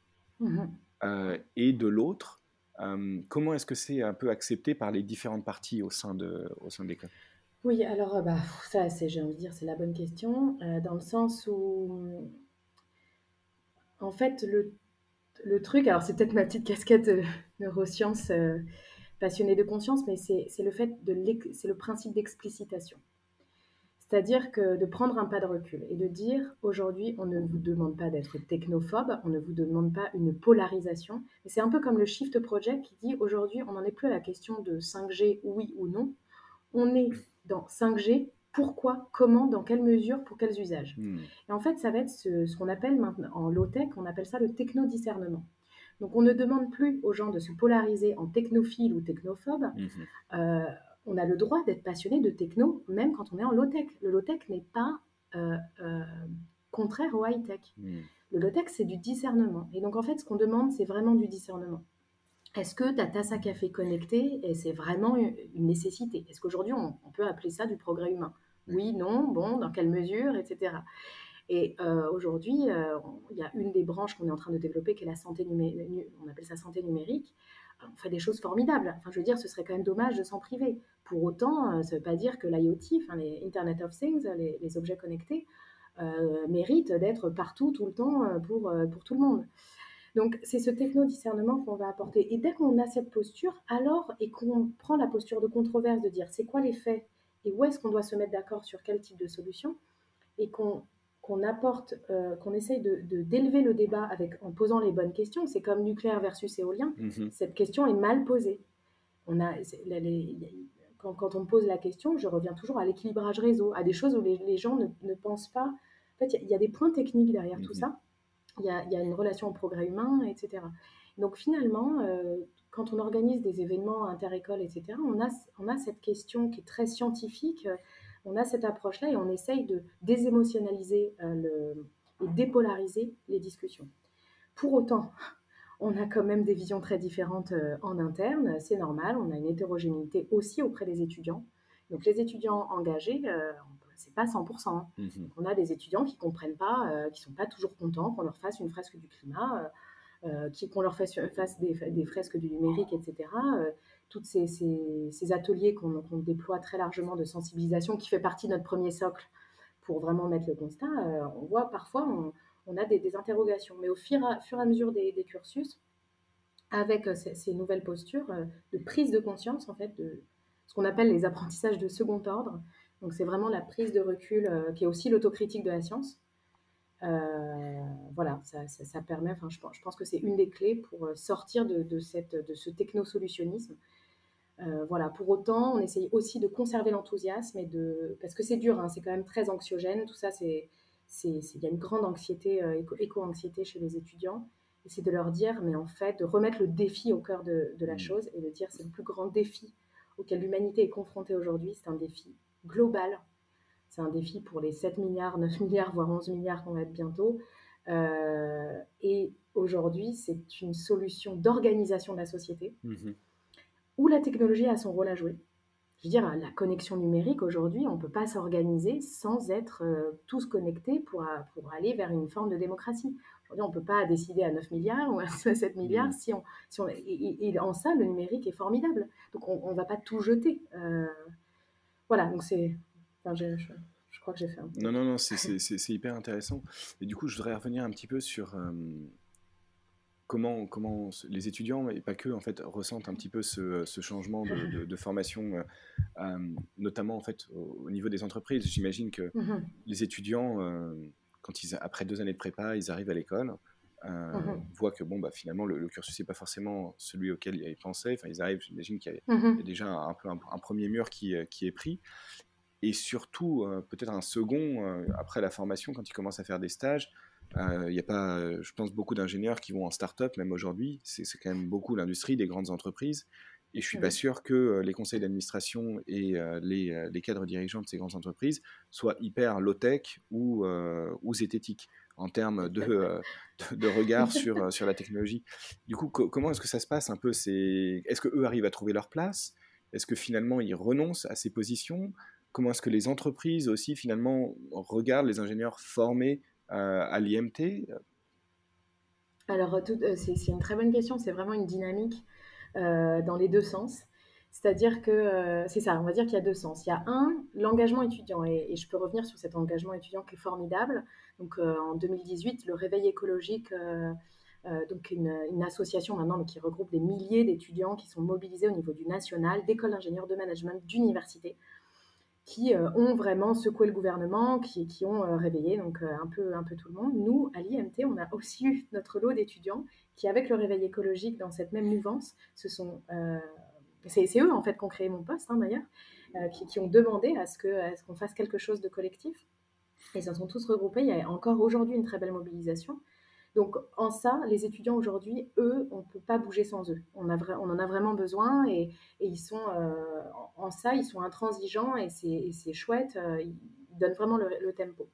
[1.04, 2.37] Euh, et de l'autre
[2.80, 6.52] euh, comment est-ce que c'est un peu accepté par les différentes parties au sein de
[6.58, 7.10] au sein de l'école?
[7.64, 8.38] Oui, alors euh, bah,
[8.70, 12.00] ça, c'est, j'ai envie de dire, c'est la bonne question, euh, dans le sens où,
[14.00, 17.10] en fait, le, truc, alors c'est peut-être ma petite casquette
[17.60, 18.30] neurosciences
[19.18, 21.16] passionnée de conscience, mais c'est, le fait de
[21.52, 22.98] c'est le principe d'explicitation.
[24.08, 27.58] C'est-à-dire que de prendre un pas de recul et de dire aujourd'hui, on ne vous
[27.58, 31.22] demande pas d'être technophobe, on ne vous demande pas une polarisation.
[31.44, 34.06] Et c'est un peu comme le Shift Project qui dit aujourd'hui, on n'en est plus
[34.06, 36.14] à la question de 5G, oui ou non.
[36.72, 37.10] On est
[37.44, 40.96] dans 5G, pourquoi, comment, dans quelle mesure, pour quels usages.
[40.96, 41.18] Hmm.
[41.50, 44.26] Et en fait, ça va être ce, ce qu'on appelle maintenant en low-tech, on appelle
[44.26, 45.44] ça le techno-discernement.
[46.00, 49.66] Donc on ne demande plus aux gens de se polariser en technophile ou technophobe.
[49.76, 49.88] Mhm.
[50.34, 50.64] Euh,
[51.08, 53.86] on a le droit d'être passionné de techno, même quand on est en low-tech.
[54.02, 55.00] Le low-tech n'est pas
[55.34, 56.02] euh, euh,
[56.70, 57.60] contraire au high-tech.
[57.76, 58.00] Hmm.
[58.30, 59.68] Le low-tech, c'est du discernement.
[59.72, 61.82] Et donc, en fait, ce qu'on demande, c'est vraiment du discernement.
[62.54, 66.26] Est-ce que ta tasse à café connectée, et c'est vraiment une nécessité?
[66.28, 68.34] Est-ce qu'aujourd'hui, on, on peut appeler ça du progrès humain?
[68.68, 70.76] Oui, non, bon, dans quelle mesure, etc.
[71.50, 71.76] Et
[72.12, 72.66] aujourd'hui,
[73.30, 75.16] il y a une des branches qu'on est en train de développer qui est la
[75.16, 77.34] santé numérique, on appelle ça santé numérique.
[77.82, 78.94] On fait des choses formidables.
[78.98, 80.78] Enfin, je veux dire, ce serait quand même dommage de s'en priver.
[81.04, 84.76] Pour autant, ça ne veut pas dire que l'IoT, enfin, les Internet of Things, les,
[84.76, 85.46] objets connectés,
[86.48, 89.46] méritent d'être partout, tout le temps, pour, pour tout le monde.
[90.16, 92.34] Donc, c'est ce techno-discernement qu'on va apporter.
[92.34, 96.08] Et dès qu'on a cette posture, alors, et qu'on prend la posture de controverse, de
[96.08, 97.06] dire c'est quoi les faits
[97.44, 99.76] et où est-ce qu'on doit se mettre d'accord sur quel type de solution,
[100.38, 100.82] et qu'on
[101.28, 105.46] qu'on apporte, euh, qu'on essaye de, d'élever le débat avec, en posant les bonnes questions.
[105.46, 106.94] C'est comme nucléaire versus éolien.
[106.96, 107.30] Mhm.
[107.30, 108.62] Cette question est mal posée.
[109.26, 109.52] On a,
[110.96, 113.92] quand, quand, on me pose la question, je reviens toujours à l'équilibrage réseau, à des
[113.92, 115.66] choses où les, gens ne, ne, pensent pas.
[115.66, 117.80] En fait, il y, a des points techniques derrière tout mhm.
[117.80, 118.00] ça.
[118.60, 120.62] Il y, a, y a, une relation au progrès humain, etc.
[121.18, 122.38] Donc finalement, euh,
[122.70, 126.66] quand on organise des événements inter-écoles, etc., on a, on a cette question qui est
[126.66, 127.68] très scientifique
[128.24, 131.74] on a cette approche-là et on essaye de désémotionnaliser euh,
[132.22, 133.88] et dépolariser les discussions.
[134.54, 135.12] Pour autant,
[135.80, 139.36] on a quand même des visions très différentes euh, en interne, c'est normal, on a
[139.36, 141.44] une hétérogénéité aussi auprès des étudiants.
[141.90, 143.52] Donc les étudiants engagés, euh,
[143.96, 144.68] c'est pas 100%.
[144.68, 144.86] Hein.
[144.98, 145.30] Mhm.
[145.36, 148.60] On a des étudiants qui comprennent pas, qui sont pas toujours contents qu'on leur fasse
[148.60, 149.72] une fresque du climat,
[150.22, 153.28] qu'on leur fasse, des, fresques du numérique, etc
[154.08, 158.90] tous ces, ateliers qu'on déploie très largement de sensibilisation, qui fait partie de notre premier
[158.90, 159.28] socle
[159.88, 162.06] pour vraiment mettre le constat, euh, on voit parfois,
[162.66, 163.74] on, a des, interrogations.
[163.80, 165.80] Mais au fur, et à mesure des, cursus,
[166.70, 168.44] avec euh, ces, nouvelles postures euh,
[168.74, 170.22] de prise de conscience, en fait, de
[170.66, 172.60] ce qu'on appelle les apprentissages de second ordre.
[173.00, 176.18] Donc c'est vraiment la prise de recul qui est aussi l'autocritique de la science.
[177.00, 182.34] voilà, ça, permet, enfin, je, pense, que c'est une des clés pour sortir de, cette,
[182.34, 183.76] de ce technosolutionnisme
[184.60, 188.56] euh, voilà, pour autant, on essaye aussi de conserver l'enthousiasme et de parce que c'est
[188.56, 190.04] dur, hein, c'est quand même très anxiogène.
[190.06, 190.70] Tout ça, c'est
[191.24, 194.48] il y a une grande anxiété, euh, éco-anxiété chez les étudiants.
[194.84, 197.74] Et c'est de leur dire, mais en fait, de remettre le défi au cœur de,
[197.80, 197.98] la mmh.
[197.98, 199.74] chose et de dire c'est le plus grand défi
[200.16, 201.74] auquel l'humanité est confrontée aujourd'hui.
[201.74, 203.20] C'est un défi global.
[203.88, 206.92] C'est un défi pour les 7 milliards, 9 milliards, voire 11 milliards qu'on va être
[206.92, 207.38] bientôt.
[207.88, 212.74] Euh, et aujourd'hui, c'est une solution d'organisation de la société.
[212.82, 213.12] Mmh
[213.98, 215.36] où la technologie a son rôle à jouer.
[216.00, 220.12] Je veux dire, la connexion numérique, aujourd'hui, on ne peut pas s'organiser sans être euh,
[220.28, 223.16] tous connectés pour, euh, pour aller vers une forme de démocratie.
[223.50, 226.12] Aujourd'hui, on ne peut pas décider à 9 milliards ou à 7 milliards mmh.
[226.12, 226.44] si on...
[226.70, 229.08] Si on et, en ça, le numérique est formidable.
[229.32, 230.62] Donc, on ne va pas tout jeter.
[230.76, 231.06] Euh,
[232.06, 232.76] voilà, donc c'est...
[233.24, 234.70] Enfin, je, je, crois que j'ai fait un...
[234.80, 236.62] Non, non, non, c'est hyper intéressant.
[237.00, 238.54] Et du coup, je voudrais revenir un petit peu sur
[240.28, 244.44] comment, comment les étudiants, et pas que, en fait, ressentent un petit peu ce, changement
[244.44, 245.62] de, formation, euh,
[246.20, 246.38] euh,
[246.76, 248.64] notamment en fait, au, niveau des entreprises.
[248.64, 250.94] J'imagine que mmh les étudiants, euh,
[251.40, 253.54] quand ils, après deux années de prépa, ils arrivent à l'école,
[254.04, 258.12] mmh voient que bon, bah, finalement, le, cursus n'est pas forcément celui auquel ils pensaient.
[258.12, 261.34] Enfin, ils arrivent, j'imagine qu'il y, a mmh déjà un, peu un, premier mur qui,
[261.50, 262.00] qui est pris
[262.80, 267.10] et surtout peut-être un second après la formation quand ils commencent à faire des stages
[267.56, 270.52] il euh, y a pas, euh, je pense, beaucoup d'ingénieurs qui vont en start-up, même
[270.52, 271.00] aujourd'hui.
[271.04, 273.26] C'est quand même beaucoup l'industrie des grandes entreprises.
[273.74, 277.82] Et je suis pas sûr que euh, les conseils d'administration et les, les, cadres dirigeants
[277.82, 283.20] de ces grandes entreprises soient hyper low-tech ou, ou zététiques en termes de,
[283.72, 285.44] de, regard sur, sur la technologie.
[285.86, 288.92] Du coup, comment est-ce que ça se passe un peu Est-ce qu'eux arrivent à trouver
[288.92, 289.54] leur place?
[289.92, 292.12] Est-ce que finalement ils renoncent à ces positions?
[292.52, 297.86] Comment est-ce que les entreprises aussi finalement regardent les ingénieurs formés euh, à l'IMT
[299.48, 301.18] Alors, euh, euh, c'est une très bonne question.
[301.18, 302.22] C'est vraiment une dynamique
[302.74, 304.02] dans les deux sens.
[304.52, 306.86] C'est-à-dire que c'est ça, on va dire qu'il y a deux sens.
[306.86, 310.36] Il y a un, l'engagement étudiant, et, je peux revenir sur cet engagement étudiant qui
[310.36, 311.04] est formidable.
[311.40, 313.74] Donc en 2018, le Réveil écologique,
[314.64, 318.92] donc une, une, association maintenant qui regroupe des milliers d'étudiants qui sont mobilisés au niveau
[318.92, 321.56] du national, d'écoles d'ingénieurs, de management, d'universités,
[322.48, 326.26] qui euh, ont vraiment secoué le gouvernement, qui, qui ont euh, réveillé donc euh, un
[326.28, 327.12] peu un peu tout le monde.
[327.14, 329.84] Nous, à l'IMT, on a aussi eu notre lot d'étudiants
[330.16, 333.02] qui, avec le réveil écologique dans cette même mouvance, ce sont
[334.06, 335.82] c'est eux en fait qui ont créé mon poste hein, d'ailleurs,
[336.52, 339.36] qui, qui, ont demandé à ce que ce qu'on fasse quelque chose de collectif.
[340.14, 341.02] Ils se sont tous regroupés.
[341.02, 342.98] Il y a encore aujourd'hui une très belle mobilisation.
[343.54, 347.02] Donc en ça, les étudiants aujourd'hui, eux, on ne peut pas bouger sans eux.
[347.14, 349.60] On, a on en a vraiment besoin et, ils sont
[350.58, 353.16] en ça, ils sont intransigeants et c'est chouette.
[353.16, 353.56] Euh, ils
[353.98, 355.08] donnent vraiment le, tempo.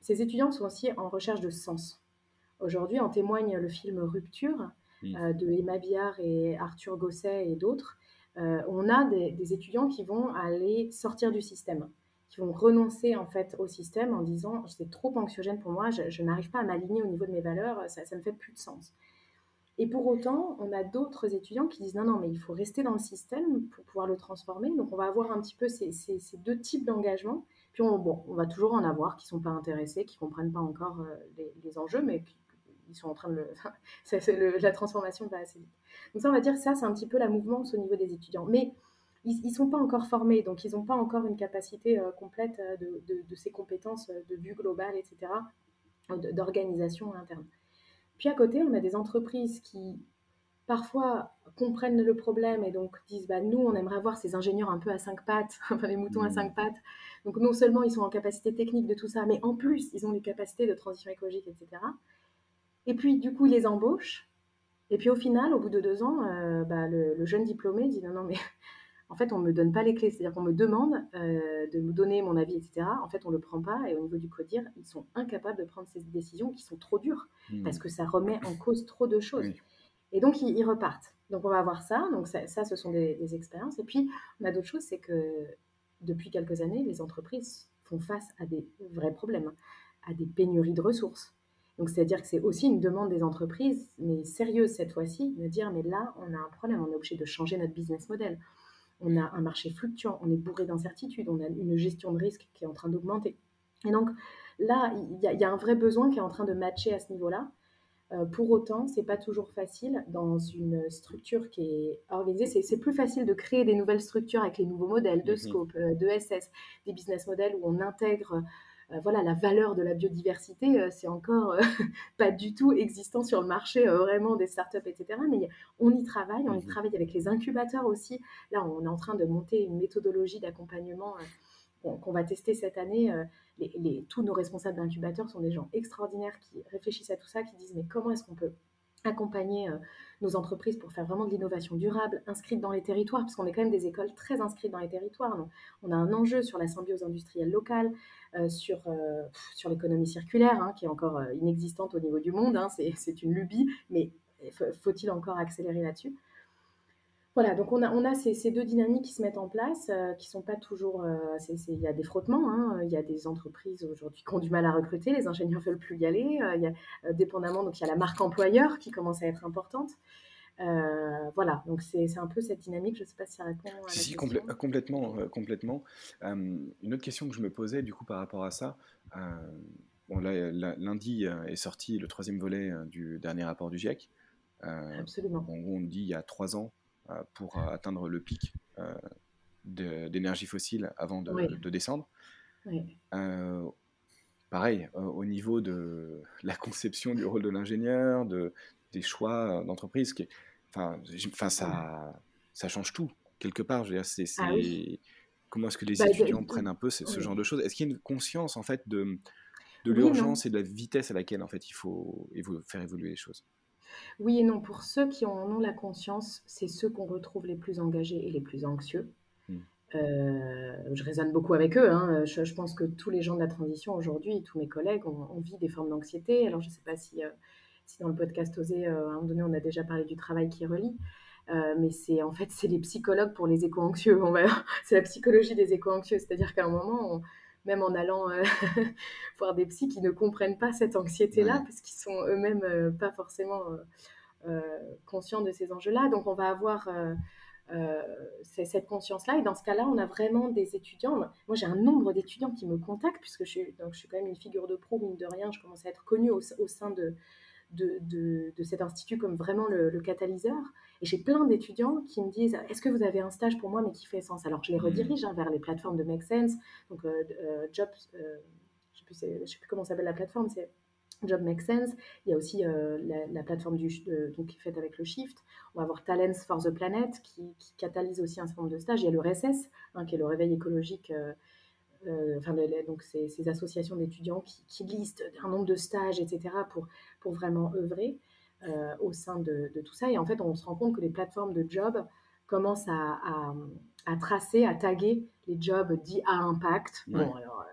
[0.00, 2.00] Ces étudiants sont aussi en recherche de sens.
[2.60, 4.70] Aujourd'hui, en témoigne le film Rupture
[5.04, 7.98] euh, de Emma Biard et Arthur Gosset et d'autres.
[8.36, 11.88] on a des, des, étudiants qui vont aller sortir du système,
[12.30, 16.22] qui vont renoncer en fait au système en disant c'est trop anxiogène pour moi, je,
[16.22, 18.58] n'arrive pas à m'aligner au niveau de mes valeurs, ça, ça ne fait plus de
[18.58, 18.92] sens.
[19.76, 22.84] Et pour autant, on a d'autres étudiants qui disent non, non, mais il faut rester
[22.84, 24.70] dans le système pour pouvoir le transformer.
[24.76, 25.90] Donc, on va avoir un petit peu ces,
[26.44, 27.44] deux types d'engagement.
[27.72, 30.20] Puis, on, bon, on va toujours en avoir qui ne sont pas intéressés, qui ne
[30.20, 31.16] comprennent pas encore euh,
[31.64, 32.36] les, enjeux, mais qui,
[32.88, 33.34] ils sont en train de
[34.28, 34.58] le.
[34.58, 35.72] la transformation va assez vite.
[36.14, 38.12] Donc, ça, on va dire ça, c'est un petit peu la mouvance au niveau des
[38.12, 38.46] étudiants.
[38.46, 38.72] Mais
[39.24, 42.60] ils ne sont pas encore formés, donc ils n'ont pas encore une capacité euh, complète
[42.60, 45.32] euh, de, de, ces compétences de vue globale, etc.,
[46.32, 47.46] d'organisation interne.
[48.18, 49.98] Puis à côté, on a des entreprises qui
[50.66, 54.78] parfois comprennent le problème et donc disent bah, nous, on aimerait avoir ces ingénieurs un
[54.78, 56.54] peu à cinq pattes, enfin les moutons à cinq mmh.
[56.54, 56.76] pattes.
[57.24, 60.06] Donc non seulement ils sont en capacité technique de tout ça, mais en plus, ils
[60.06, 61.80] ont les capacités de transition écologique, etc.
[62.86, 64.28] Et puis, du coup, ils les embauchent.
[64.90, 68.02] Et puis au final, au bout de deux ans, euh, bah, le, jeune diplômé dit
[68.02, 68.36] non, non, mais
[69.14, 70.10] en fait, on ne me donne pas les clés.
[70.10, 72.84] C'est-à-dire qu'on me demande euh, de me donner mon avis, etc.
[73.00, 73.88] En fait, on ne le prend pas.
[73.88, 76.98] Et au niveau du CODIR, ils sont incapables de prendre ces décisions qui sont trop
[76.98, 77.62] dures hmm.
[77.62, 79.46] parce que ça remet en cause trop de choses.
[80.10, 81.14] Et donc, ils, repartent.
[81.30, 82.08] Donc, on va voir ça.
[82.10, 83.78] Donc, ça, ce sont des, expériences.
[83.78, 85.46] Et puis, on a d'autres choses, c'est que
[86.00, 89.52] depuis quelques années, les entreprises font face à des vrais problèmes,
[90.08, 91.36] à des pénuries de ressources.
[91.78, 95.70] Donc, c'est-à-dire que c'est aussi une demande des entreprises, mais sérieuse cette fois-ci, de dire,
[95.70, 98.40] mais là, on a un problème, on est obligé de changer notre business model
[99.04, 102.48] on a un marché fluctuant, on est bourré d'incertitudes, on a une gestion de risque
[102.54, 103.36] qui est en train d'augmenter.
[103.86, 104.08] Et donc
[104.58, 107.12] là, il y, a un vrai besoin qui est en train de matcher à ce
[107.12, 107.50] niveau-là.
[108.12, 112.62] Euh, pour autant, c'est pas toujours facile dans une structure qui est organisée.
[112.62, 115.38] C'est plus facile de créer des nouvelles structures avec les nouveaux modèles de mhm.
[115.38, 116.50] scope, euh, de SS,
[116.86, 118.42] des business models où on intègre
[119.02, 121.60] voilà, la valeur de la biodiversité, euh, c'est encore euh,
[122.18, 125.20] pas du tout existant sur le marché vraiment des startups, etc.
[125.28, 128.20] Mais on y travaille, on y mmh travaille avec les incubateurs aussi.
[128.50, 131.14] Là, on est en train de monter une méthodologie d'accompagnement
[131.82, 133.12] qu'on va tester cette année.
[133.58, 137.54] Les, tous nos responsables d'incubateurs sont des gens extraordinaires qui réfléchissent à tout ça, qui
[137.56, 138.52] disent mais comment est-ce qu'on peut
[139.04, 139.68] accompagner
[140.20, 143.52] nos entreprises pour faire vraiment de l'innovation durable, inscrite dans les territoires, parce qu'on est
[143.52, 145.36] quand même des écoles très inscrites dans les territoires.
[145.82, 147.92] on a un enjeu sur la symbiose industrielle locale,
[148.36, 149.22] euh, sur, euh,
[149.54, 152.56] sur l'économie circulaire, hein, qui est encore euh, inexistante au niveau du monde.
[152.56, 154.10] Hein, c'est une lubie, mais
[154.82, 156.14] faut-il encore accélérer là-dessus?
[157.34, 159.90] Voilà, donc on a, on a ces, ces, deux dynamiques qui se mettent en place,
[160.18, 161.04] qui sont pas toujours.
[161.48, 164.50] Il y a des frottements, hein, il y a des entreprises aujourd'hui qui ont du
[164.50, 166.38] mal à recruter, les ingénieurs veulent plus y aller.
[166.54, 169.44] il y a, dépendamment, donc il y a la marque employeur qui commence à être
[169.44, 169.90] importante.
[170.60, 172.96] Euh, voilà, donc c'est un peu cette dynamique.
[172.96, 174.40] Je ne sais pas si ça répond à la si, question.
[174.48, 175.82] Euh, complètement, euh, complètement.
[176.22, 178.76] une autre question que je me posais du coup par rapport à ça.
[180.08, 184.10] bon, là, lundi est sorti le troisième volet du dernier rapport du GIEC.
[184.60, 185.44] Absolument.
[185.48, 186.72] En gros, on dit il y a trois ans
[187.34, 188.54] pour atteindre le pic
[189.64, 192.08] d'énergie fossile avant de, descendre.
[194.50, 198.52] pareil, au niveau de la conception du rôle de l'ingénieur, de,
[198.92, 200.12] des choix d'entreprise.
[200.14, 200.28] Qui,
[200.70, 201.00] enfin,
[201.50, 202.20] ça,
[202.52, 203.84] ça change tout quelque part.
[203.84, 204.52] Je ah
[205.50, 207.60] comment est-ce que les bah, étudiants prennent un peu ce, genre de choses?
[207.60, 209.18] Est-ce qu'il y a une conscience en fait de,
[209.84, 212.28] de l'urgence et de la vitesse à laquelle en fait il faut
[212.66, 213.44] faire évoluer les choses?
[214.20, 214.60] Oui et non.
[214.60, 218.30] Pour ceux qui en ont la conscience, c'est ceux qu'on retrouve les plus engagés et
[218.30, 219.12] les plus anxieux.
[219.48, 219.58] Hmm.
[219.94, 221.90] Euh, je raisonne beaucoup avec eux.
[221.90, 222.24] Hein.
[222.24, 225.58] Je, pense que tous les gens de la transition aujourd'hui, tous mes collègues, ont, vit
[225.58, 226.46] des formes d'anxiété.
[226.46, 227.28] Alors, je ne sais pas si euh,
[227.86, 230.16] si dans le podcast Osé, euh, à un moment donné, on a déjà parlé du
[230.16, 230.96] travail qui relie.
[231.78, 234.18] Mais c'est en fait c'est les psychologues pour les éco-anxieux.
[234.84, 237.20] c'est la psychologie des éco-anxieux, c'est-à-dire qu'à un moment,
[237.64, 238.42] même en allant euh,
[239.38, 243.62] voir des psys qui ne comprennent pas cette anxiété-là, parce qu'ils sont eux-mêmes pas forcément
[245.06, 246.08] conscients de ces enjeux-là.
[246.10, 246.88] Donc on va avoir
[248.42, 249.38] cette conscience-là.
[249.38, 251.16] Et dans ce cas-là, on a vraiment des étudiants.
[251.16, 254.18] Moi, j'ai un nombre d'étudiants qui me contactent, puisque je suis, donc, je suis quand
[254.18, 255.50] même une figure de proue, mine de rien.
[255.50, 257.14] Je commence à être connue au sein de,
[257.74, 260.56] de, cet institut comme vraiment le, catalyseur.
[261.02, 263.82] Et j'ai plein d'étudiants qui me disent Est-ce que vous avez un stage pour moi,
[263.82, 264.46] mais qui fait sens?
[264.46, 264.82] Alors je les mmh.
[264.82, 266.52] redirige hein, vers les plateformes de Make Sense,
[266.90, 268.38] donc euh, euh, Jobs, euh,
[268.92, 269.14] je ne
[269.46, 270.70] sais, plus comment s'appelle la plateforme, c'est
[271.24, 271.90] Job Make Sense.
[272.26, 273.88] Il y a aussi la, plateforme du,
[274.36, 275.38] donc, qui est faite avec le Shift.
[275.74, 278.78] On va avoir Talents for the Planet qui, qui, catalyse aussi un certain nombre de
[278.78, 279.02] stages.
[279.02, 281.12] Il y a le RSS, hein, qui est le réveil écologique
[282.06, 282.54] euh, enfin,
[282.86, 286.86] donc ces, ces associations d'étudiants qui, listent un nombre de stages, etc., pour,
[287.20, 288.18] pour vraiment œuvrer
[288.66, 290.10] euh, au sein de, tout ça.
[290.10, 292.04] Et en fait, on se rend compte que les plateformes de job
[292.46, 293.18] commencent à,
[294.06, 297.04] à, tracer, à taguer les jobs dits à impact.
[297.06, 297.66] Bon, alors,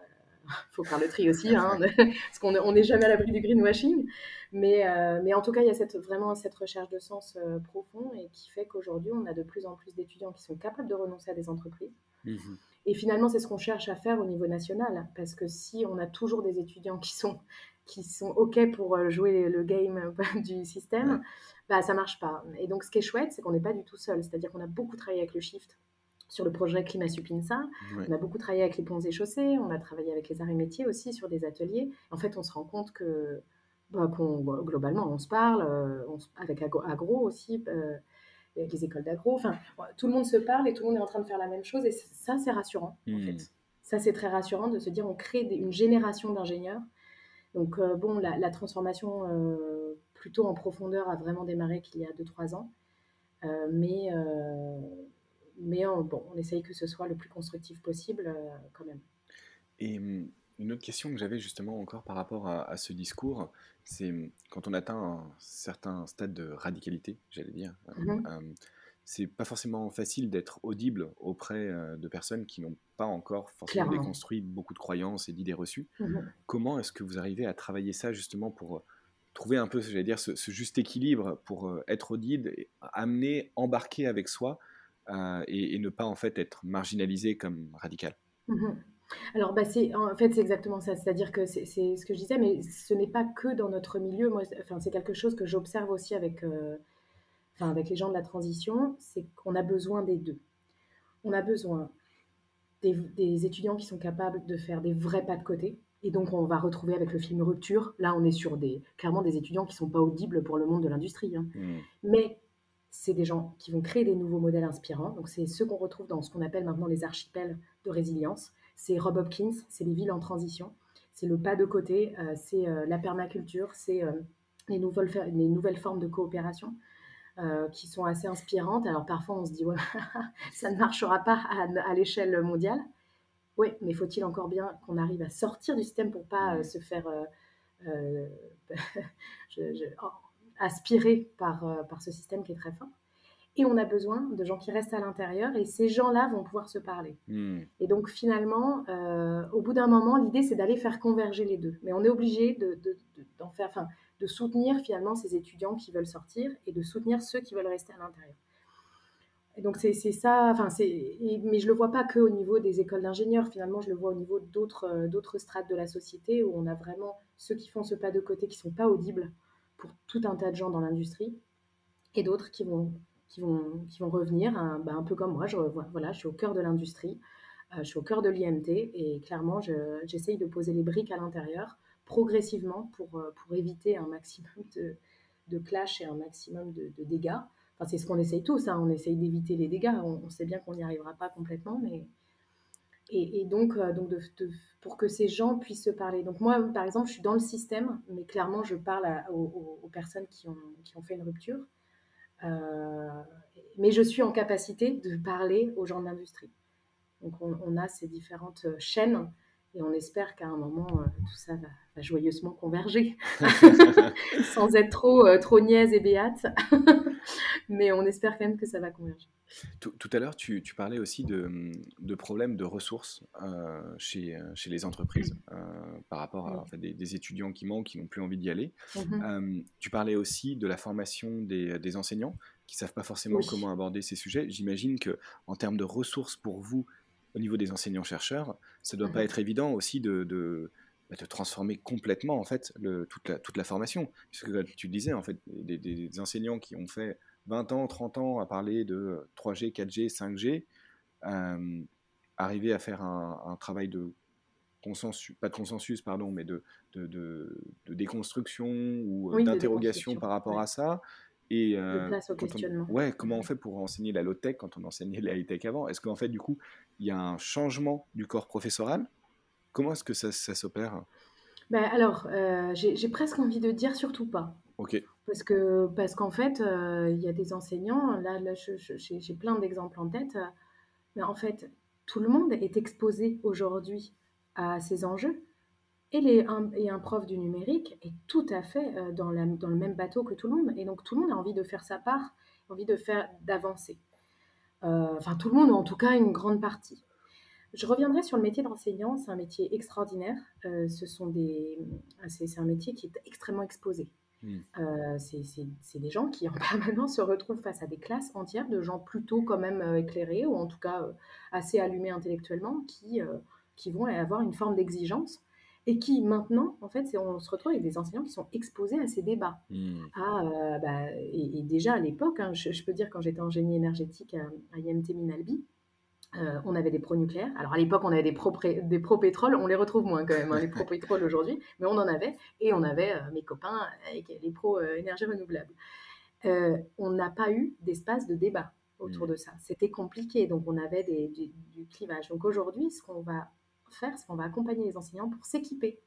[0.46, 3.42] il euh, faut faire le tri aussi, hein, parce qu'on n'est jamais à l'abri du
[3.42, 4.08] greenwashing.
[4.54, 4.84] Mais,
[5.24, 8.28] mais en tout cas, il y a cette, vraiment cette recherche de sens profond et
[8.34, 11.32] qui fait qu'aujourd'hui, on a de plus en plus d'étudiants qui sont capables de renoncer
[11.32, 11.96] à des entreprises.
[12.26, 12.36] Mmh
[12.86, 15.98] Et finalement, c'est ce qu'on cherche à faire au niveau national, parce que si on
[15.98, 17.40] a toujours des étudiants qui sont,
[17.86, 21.22] qui sont OK pour euh, jouer le game du système,
[21.70, 22.44] bah, ça marche pas.
[22.60, 24.24] Et donc, ce qui est chouette, c'est qu'on n'est pas du tout seul.
[24.24, 25.78] C'est-à-dire qu'on a beaucoup travaillé avec le Shift
[26.28, 27.62] sur le projet Climat Supinsa.
[27.98, 30.50] On a beaucoup travaillé avec les ponts et chaussées, on a travaillé avec les arts
[30.50, 31.92] et métiers aussi sur des ateliers.
[32.10, 33.44] En fait, on se rend compte que
[33.90, 34.10] bah,
[34.64, 36.04] globalement, on se parle, euh,
[36.38, 37.98] avec agro, aussi, euh,
[38.56, 39.36] les écoles d'agro.
[39.36, 39.58] Enfin,
[39.98, 41.48] tout le monde se parle et tout le monde est en train de faire la
[41.48, 41.86] même chose.
[41.86, 43.26] Et ça, c'est rassurant, en hmm.
[43.26, 43.52] fait.
[43.84, 46.82] Ça, c'est très rassurant de se dire on crée une génération d'ingénieurs.
[47.54, 49.24] Donc, euh, bon, la, transformation
[50.14, 52.72] plutôt en profondeur a vraiment démarré qu'il y a 2-3 ans.
[53.72, 54.10] mais
[55.64, 58.34] mais on, bon, on essaye que ce soit le plus constructif possible
[58.74, 59.02] quand même.
[59.80, 63.52] Et hum, une autre question que j'avais justement encore par rapport à, ce discours,
[63.84, 64.14] c'est
[64.50, 68.28] quand on atteint un certain stade de radicalité, j'allais dire, euh, mhm.
[68.28, 68.54] euh,
[69.04, 73.90] c'est pas forcément facile d'être audible auprès euh, de personnes qui n'ont pas encore forcément
[73.90, 75.88] déconstruit beaucoup de croyances et d'idées reçues.
[76.00, 76.32] Mhm.
[76.46, 78.84] Comment est-ce que vous arrivez à travailler ça justement pour
[79.34, 84.60] trouver un peu, j'allais dire, ce, juste équilibre pour être audible, amener, embarquer avec soi
[85.48, 88.16] et, ne pas en fait être marginalisé comme radical?
[88.48, 88.84] Mhm.
[89.36, 89.64] Alors, bah,
[89.96, 90.96] en fait, c'est exactement ça.
[90.96, 94.30] C'est-à-dire que c'est ce que je disais, mais ce n'est pas que dans notre milieu.
[94.30, 96.78] Moi, enfin, c'est quelque chose que j'observe aussi avec, euh,
[97.60, 100.40] avec les gens de la transition, c'est qu'on a besoin des deux.
[101.24, 101.92] On a besoin
[102.82, 105.78] des, étudiants qui sont capables de faire des vrais pas de côté.
[106.04, 109.22] Et donc, on va retrouver avec le film Rupture, là, on est sur des, clairement
[109.22, 111.36] des étudiants qui ne sont pas audibles pour le monde de l'industrie.
[111.38, 111.46] Hein.
[111.54, 111.78] Mmh.
[112.04, 112.40] Mais
[112.90, 115.12] c'est des gens qui vont créer des nouveaux modèles inspirants.
[115.12, 118.98] Donc, c'est ceux qu'on retrouve dans ce qu'on appelle maintenant les archipels de résilience c'est
[118.98, 120.74] Rob Hopkins, c'est les villes en transition,
[121.14, 124.12] c'est le pas de côté, euh, c'est euh, la permaculture, c'est euh,
[124.70, 126.74] les, nouvelles, les nouvelles formes de coopération.
[127.74, 128.88] qui sont assez inspirantes.
[128.88, 129.76] Alors parfois on se dit, ouais,
[130.54, 131.40] ça ne marchera pas
[131.90, 132.80] à, l'échelle mondiale.
[133.58, 137.08] Oui, mais faut-il encore bien qu'on arrive à sortir du système pour pas se faire
[140.60, 142.90] aspirer par, par ce système qui est très fort?
[143.58, 146.70] Et on a besoin de gens qui restent à l'intérieur et ces gens-là vont pouvoir
[146.70, 147.18] se parler.
[147.28, 147.60] Hmm.
[147.80, 151.76] Et donc finalement, euh, au bout d'un moment, l'idée c'est d'aller faire converger les deux.
[151.84, 152.80] Mais on est obligé de,
[153.40, 153.88] d'en faire, enfin,
[154.22, 157.92] de soutenir finalement ces étudiants qui veulent sortir et de soutenir ceux qui veulent rester
[157.94, 158.36] à l'intérieur.
[159.58, 162.80] Et donc c'est, ça, enfin c'est, mais je le vois pas que au niveau des
[162.80, 163.48] écoles d'ingénieurs.
[163.50, 166.68] Finalement, je le vois au niveau d'autres, euh, d'autres strates de la société où on
[166.68, 169.30] a vraiment ceux qui font ce pas de côté qui sont pas audibles
[169.76, 171.38] pour tout un tas de gens dans l'industrie
[172.16, 172.94] et d'autres qui vont
[173.32, 175.48] qui vont, qui vont revenir, hein, bah, un peu comme moi.
[175.48, 177.20] Je, voilà, je suis au cœur de l'industrie,
[177.74, 179.62] euh, je suis au cœur de l'IMT et clairement,
[180.06, 184.98] j'essaye de poser les briques à l'intérieur progressivement pour, euh, pour éviter un maximum de,
[185.48, 187.40] de clash et un maximum de, dégâts.
[187.80, 188.78] Enfin, c'est ce qu'on essaye tous, hein.
[188.82, 189.96] on essaye d'éviter les dégâts.
[190.04, 192.06] On, sait bien qu'on n'y arrivera pas complètement, mais.
[193.14, 194.10] Et, donc, euh, donc
[194.80, 196.24] pour que ces gens puissent se parler.
[196.24, 199.90] Donc, moi, par exemple, je suis dans le système, mais clairement, je parle aux, aux,
[199.90, 201.60] personnes qui ont, qui ont fait une rupture.
[202.44, 203.10] Euh,
[203.78, 206.52] mais je suis en capacité de parler aux gens de l'industrie.
[207.22, 209.32] Donc on, a ces différentes chaînes
[209.76, 213.16] et on espère qu'à un moment, euh, tout ça va, joyeusement converger,
[214.54, 216.46] sans être trop, euh, trop niaise et béate.
[217.72, 219.28] Mais on espère quand même que ça va converger.
[219.80, 224.86] Tout, à l'heure, tu, parlais aussi de, de problèmes de ressources euh, chez, chez les
[224.86, 225.36] entreprises
[226.10, 228.74] par rapport à des, étudiants qui manquent, qui n'ont plus envie d'y aller.
[228.96, 229.66] Mm-hmm.
[229.80, 233.70] tu parlais aussi de la formation des, des enseignants qui ne savent pas forcément comment
[233.70, 234.50] aborder ces sujets.
[234.50, 236.86] J'imagine que en termes de ressources pour vous,
[237.36, 239.26] au niveau des enseignants-chercheurs, ça ne doit pas mhm.
[239.26, 240.72] être évident aussi de, de,
[241.10, 244.12] bah, de, transformer complètement en fait le, toute, la, toute la formation.
[244.32, 248.40] Puisque tu le disais, en fait, des, enseignants qui ont fait 20 ans, 30 ans
[248.40, 250.66] à parler de 3G, 4G, 5G,
[251.26, 251.82] euh,
[252.38, 254.12] arriver à faire un, travail de
[254.84, 260.68] consensus, pas de consensus, pardon, mais de, de, de déconstruction ou d'interrogation par rapport à
[260.68, 261.02] ça,
[261.52, 262.88] et euh, place au questionnement.
[262.90, 265.90] ouais, comment on fait pour enseigner la low-tech quand on enseignait la high-tech avant?
[265.90, 266.58] Est-ce qu'en fait, du coup,
[267.00, 269.06] il y a un changement du corps professoral?
[269.74, 271.04] Comment est-ce que ça, ça s'opère?
[271.70, 274.56] Ben alors, euh, j'ai presque envie de dire surtout pas.
[275.26, 280.00] Parce que parce qu'en fait, euh, il y a des enseignants, là, j'ai plein d'exemples
[280.00, 280.38] en tête,
[281.16, 281.70] mais en fait,
[282.06, 284.14] tout le monde est exposé aujourd'hui
[284.56, 285.46] à ces enjeux.
[286.14, 290.34] Et, un, prof du numérique est tout à fait euh, dans, le même bateau que
[290.34, 290.74] tout le monde.
[290.78, 292.36] Et donc tout le monde a envie de faire sa part,
[292.68, 293.98] envie de faire d'avancer.
[294.84, 297.06] Euh, enfin tout le monde, en tout cas une grande partie.
[297.74, 299.16] Je reviendrai sur le métier d'enseignant.
[299.16, 300.36] C'est un métier extraordinaire.
[300.66, 304.10] Euh, c'est, un métier qui est extrêmement exposé.
[304.44, 305.20] Mmh.
[305.20, 308.98] c'est des gens qui en permanence se retrouvent face à des classes entières de gens
[308.98, 311.08] plutôt quand même éclairés ou en tout cas
[311.52, 313.22] assez allumés intellectuellement qui,
[313.76, 315.44] qui vont avoir une forme d'exigence
[315.88, 319.08] et qui maintenant, en fait, on se retrouve avec des enseignants qui sont exposés à
[319.08, 319.60] ces débats.
[319.70, 320.00] Mmh.
[320.14, 324.36] Ah, bah, et, déjà à l'époque, hein, je, peux dire quand j'étais en génie énergétique
[324.36, 325.64] à, IMT Minalbi,
[326.38, 327.52] euh, on avait des pro-nucléaires.
[327.58, 328.32] Alors à l'époque, on avait des
[329.00, 332.38] pro-pétrole, on les retrouve moins quand même, hein, les pro-pétrole aujourd'hui, mais on en avait.
[332.62, 335.74] Et on avait euh, mes copains avec les pro-énergie renouvelable.
[336.98, 339.32] on n'a pas eu d'espace de débat autour mmh.
[339.32, 339.52] de ça.
[339.60, 342.30] C'était compliqué, donc on avait du, du clivage.
[342.30, 343.50] Donc aujourd'hui, ce qu'on va
[343.90, 346.00] faire, c'est qu'on va accompagner les enseignants pour s'équiper,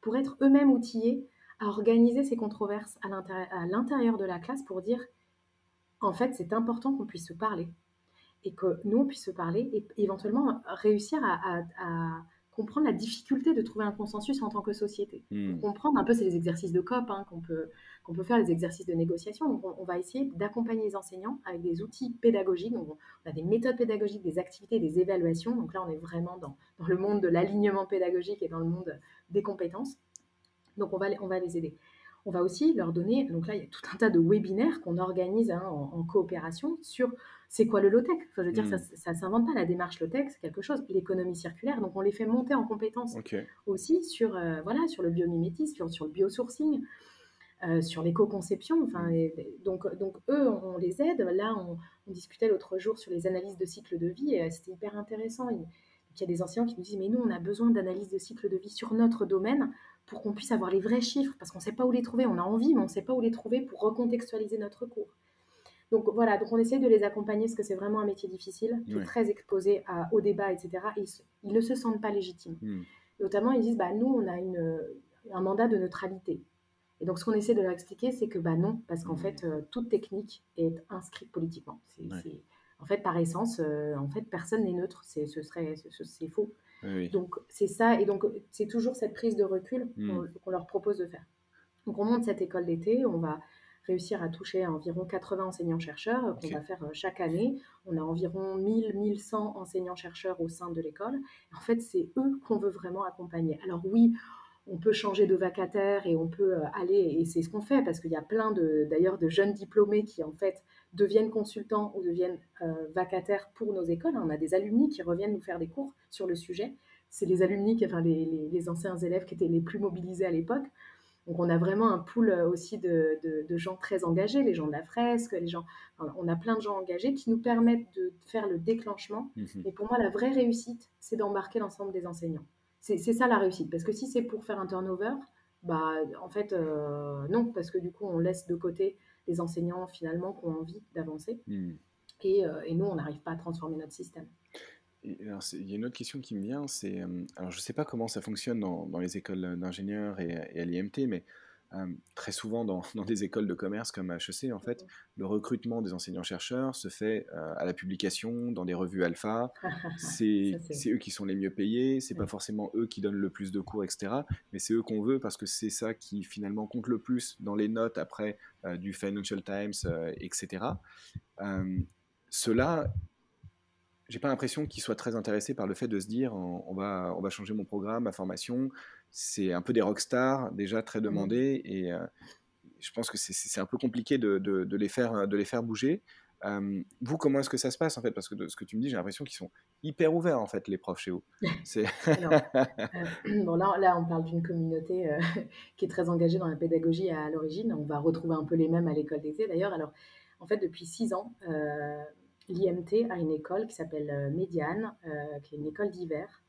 [0.00, 1.28] pour être eux-mêmes outillés
[1.60, 5.00] à organiser ces controverses à l'intérieur de la classe pour dire,
[6.00, 7.68] en fait, c'est important qu'on puisse se parler
[8.44, 11.62] et que nous, on puisse se parler et éventuellement réussir à
[12.58, 15.22] comprendre la difficulté de trouver un consensus en tant que société.
[15.30, 15.60] Hmm.
[15.60, 17.68] comprendre un peu, c'est les exercices de COP hein, qu'on peut,
[18.02, 19.48] qu'on peut faire, les exercices de négociation.
[19.48, 22.72] Donc, on, va essayer d'accompagner les enseignants avec des outils pédagogiques.
[22.72, 22.88] Donc,
[23.24, 25.54] on a des méthodes pédagogiques, des activités, des évaluations.
[25.54, 28.64] Donc là, on est vraiment dans, dans le monde de l'alignement pédagogique et dans le
[28.66, 28.98] monde
[29.30, 29.96] des compétences.
[30.78, 31.76] Donc, on va, on va les aider.
[32.26, 34.80] On va aussi leur donner, donc là, il y a tout un tas de webinaires
[34.80, 37.08] qu'on organise hein, en, coopération sur
[37.48, 38.18] c'est quoi le low-tech?
[38.36, 39.18] Je veux dire, ça ne hmm.
[39.18, 41.80] s'invente pas la démarche low-tech, c'est quelque chose, l'économie circulaire.
[41.80, 43.16] Donc, on les fait monter en compétences
[43.66, 46.82] aussi sur, euh, voilà, sur le biomimétisme, sur, sur le biosourcing,
[47.66, 48.82] euh, sur l'éco-conception.
[48.84, 49.30] Enfin, hmm.
[49.64, 51.20] donc, donc, eux, on, les aide.
[51.20, 54.72] Là, on, discutait l'autre jour sur les analyses de cycle de vie et euh, c'était
[54.72, 55.48] hyper intéressant.
[55.50, 55.66] Il,
[56.14, 58.18] il y a des enseignants qui nous disent, mais nous, on a besoin d'analyses de
[58.18, 59.72] cycle de vie sur notre domaine
[60.06, 62.26] pour qu'on puisse avoir les vrais chiffres, parce qu'on ne sait pas où les trouver.
[62.26, 65.14] On a envie, mais on ne sait pas où les trouver pour recontextualiser notre cours.
[65.90, 68.82] Donc voilà, donc on essaie de les accompagner parce que c'est vraiment un métier difficile,
[69.04, 69.82] très exposé
[70.12, 70.70] au débat, etc.
[70.96, 72.56] ils, ne se sentent pas légitimes.
[72.60, 72.82] Hmm.
[73.20, 74.80] Notamment, ils disent, bah, nous, on a une,
[75.32, 76.42] un mandat de neutralité.
[77.00, 79.18] Et donc, ce qu'on essaie de leur expliquer, c'est que bah, non, parce qu'en hmm.
[79.18, 81.80] fait, euh, toute technique est inscrite politiquement.
[81.86, 82.42] C'est,
[82.80, 85.02] en fait, par essence, euh, en fait, personne n'est neutre.
[85.04, 86.52] C'est, ce serait, c'est faux.
[87.12, 88.00] Donc, c'est ça.
[88.00, 90.26] Et donc, c'est toujours cette prise de recul hmm.
[90.44, 91.24] qu'on leur propose de faire.
[91.86, 93.06] Donc, on monte cette école d'été.
[93.06, 93.40] On va
[93.88, 97.56] réussir à toucher environ 80 enseignants-chercheurs qu'on va faire euh, chaque année.
[97.86, 101.18] On a environ 1000-1100 enseignants-chercheurs au sein de l'école.
[101.56, 103.58] En fait, c'est eux qu'on veut vraiment accompagner.
[103.64, 104.12] Alors oui,
[104.66, 107.82] on peut changer de vacataire et on peut euh, aller, et c'est ce qu'on fait,
[107.82, 108.52] parce qu'il y a plein
[108.90, 110.62] d'ailleurs de, jeunes diplômés qui en fait
[110.92, 114.16] deviennent consultants ou deviennent euh, vacataires pour nos écoles.
[114.22, 116.74] On a des alumni qui reviennent nous faire des cours sur le sujet.
[117.10, 120.66] C'est les alumni, enfin les, les, anciens élèves qui étaient les plus mobilisés à l'époque.
[121.28, 123.20] Donc on a vraiment un pool euh, aussi de,
[123.50, 125.64] gens très engagés, les gens de la fresque, les gens,
[125.98, 129.30] on a plein de gens engagés qui nous permettent de faire le déclenchement.
[129.36, 129.72] Et mhm.
[129.74, 132.46] pour moi, la vraie réussite, c'est d'embarquer l'ensemble des enseignants.
[132.80, 135.12] C'est ça la réussite, parce que si c'est pour faire un turnover,
[135.62, 139.88] bah en fait euh, non, parce que du coup on laisse de côté les enseignants
[139.88, 141.42] finalement qui ont envie d'avancer.
[141.46, 141.76] Mhm.
[142.22, 144.26] Et, euh, et, nous, on n'arrive pas à transformer notre système
[145.52, 147.72] il y a une autre question qui me vient, c'est, euh, alors je ne sais
[147.72, 151.24] pas comment ça fonctionne dans, dans les écoles d'ingénieurs et, à l'IMT, mais
[151.74, 154.86] euh, très souvent dans, dans, des écoles de commerce comme HEC, en fait,
[155.16, 159.52] le recrutement des enseignants-chercheurs se fait euh, à la publication, dans des revues alpha.
[159.98, 163.52] c'est eux qui sont les mieux payés, c'est pas forcément eux qui donnent le plus
[163.52, 164.12] de cours, etc.
[164.52, 167.54] Mais c'est eux qu'on veut parce que c'est ça qui finalement compte le plus dans
[167.54, 168.38] les notes après
[168.78, 169.72] du Financial Times,
[170.16, 170.64] etc.
[172.30, 172.92] Cela
[174.08, 177.14] j'ai pas l'impression qu'ils soient très intéressés par le fait de se dire on, va,
[177.16, 178.70] on va changer mon programme, ma formation.
[179.10, 182.04] C'est un peu des rockstars déjà très demandés et euh,
[182.80, 186.02] je pense que c'est un peu compliqué de, de, les, faire, de les faire bouger.
[186.44, 188.12] Euh, vous, comment est-ce que ça se passe en fait?
[188.12, 189.50] Parce que de ce que tu me dis, j'ai l'impression qu'ils sont
[189.82, 191.22] hyper ouverts en fait, les profs chez vous.
[191.76, 192.24] Euh,
[193.44, 195.10] bon, là, là, on parle d'une communauté
[195.76, 197.74] qui est très engagée dans la pédagogie à, l'origine.
[197.74, 199.72] On va retrouver un peu les mêmes à l'école d'été d'ailleurs.
[199.74, 199.92] Alors,
[200.40, 201.34] en fait, depuis six ans,
[202.48, 206.42] l'IMT a une école qui s'appelle euh, Médiane, euh, qui est une école d'hiver,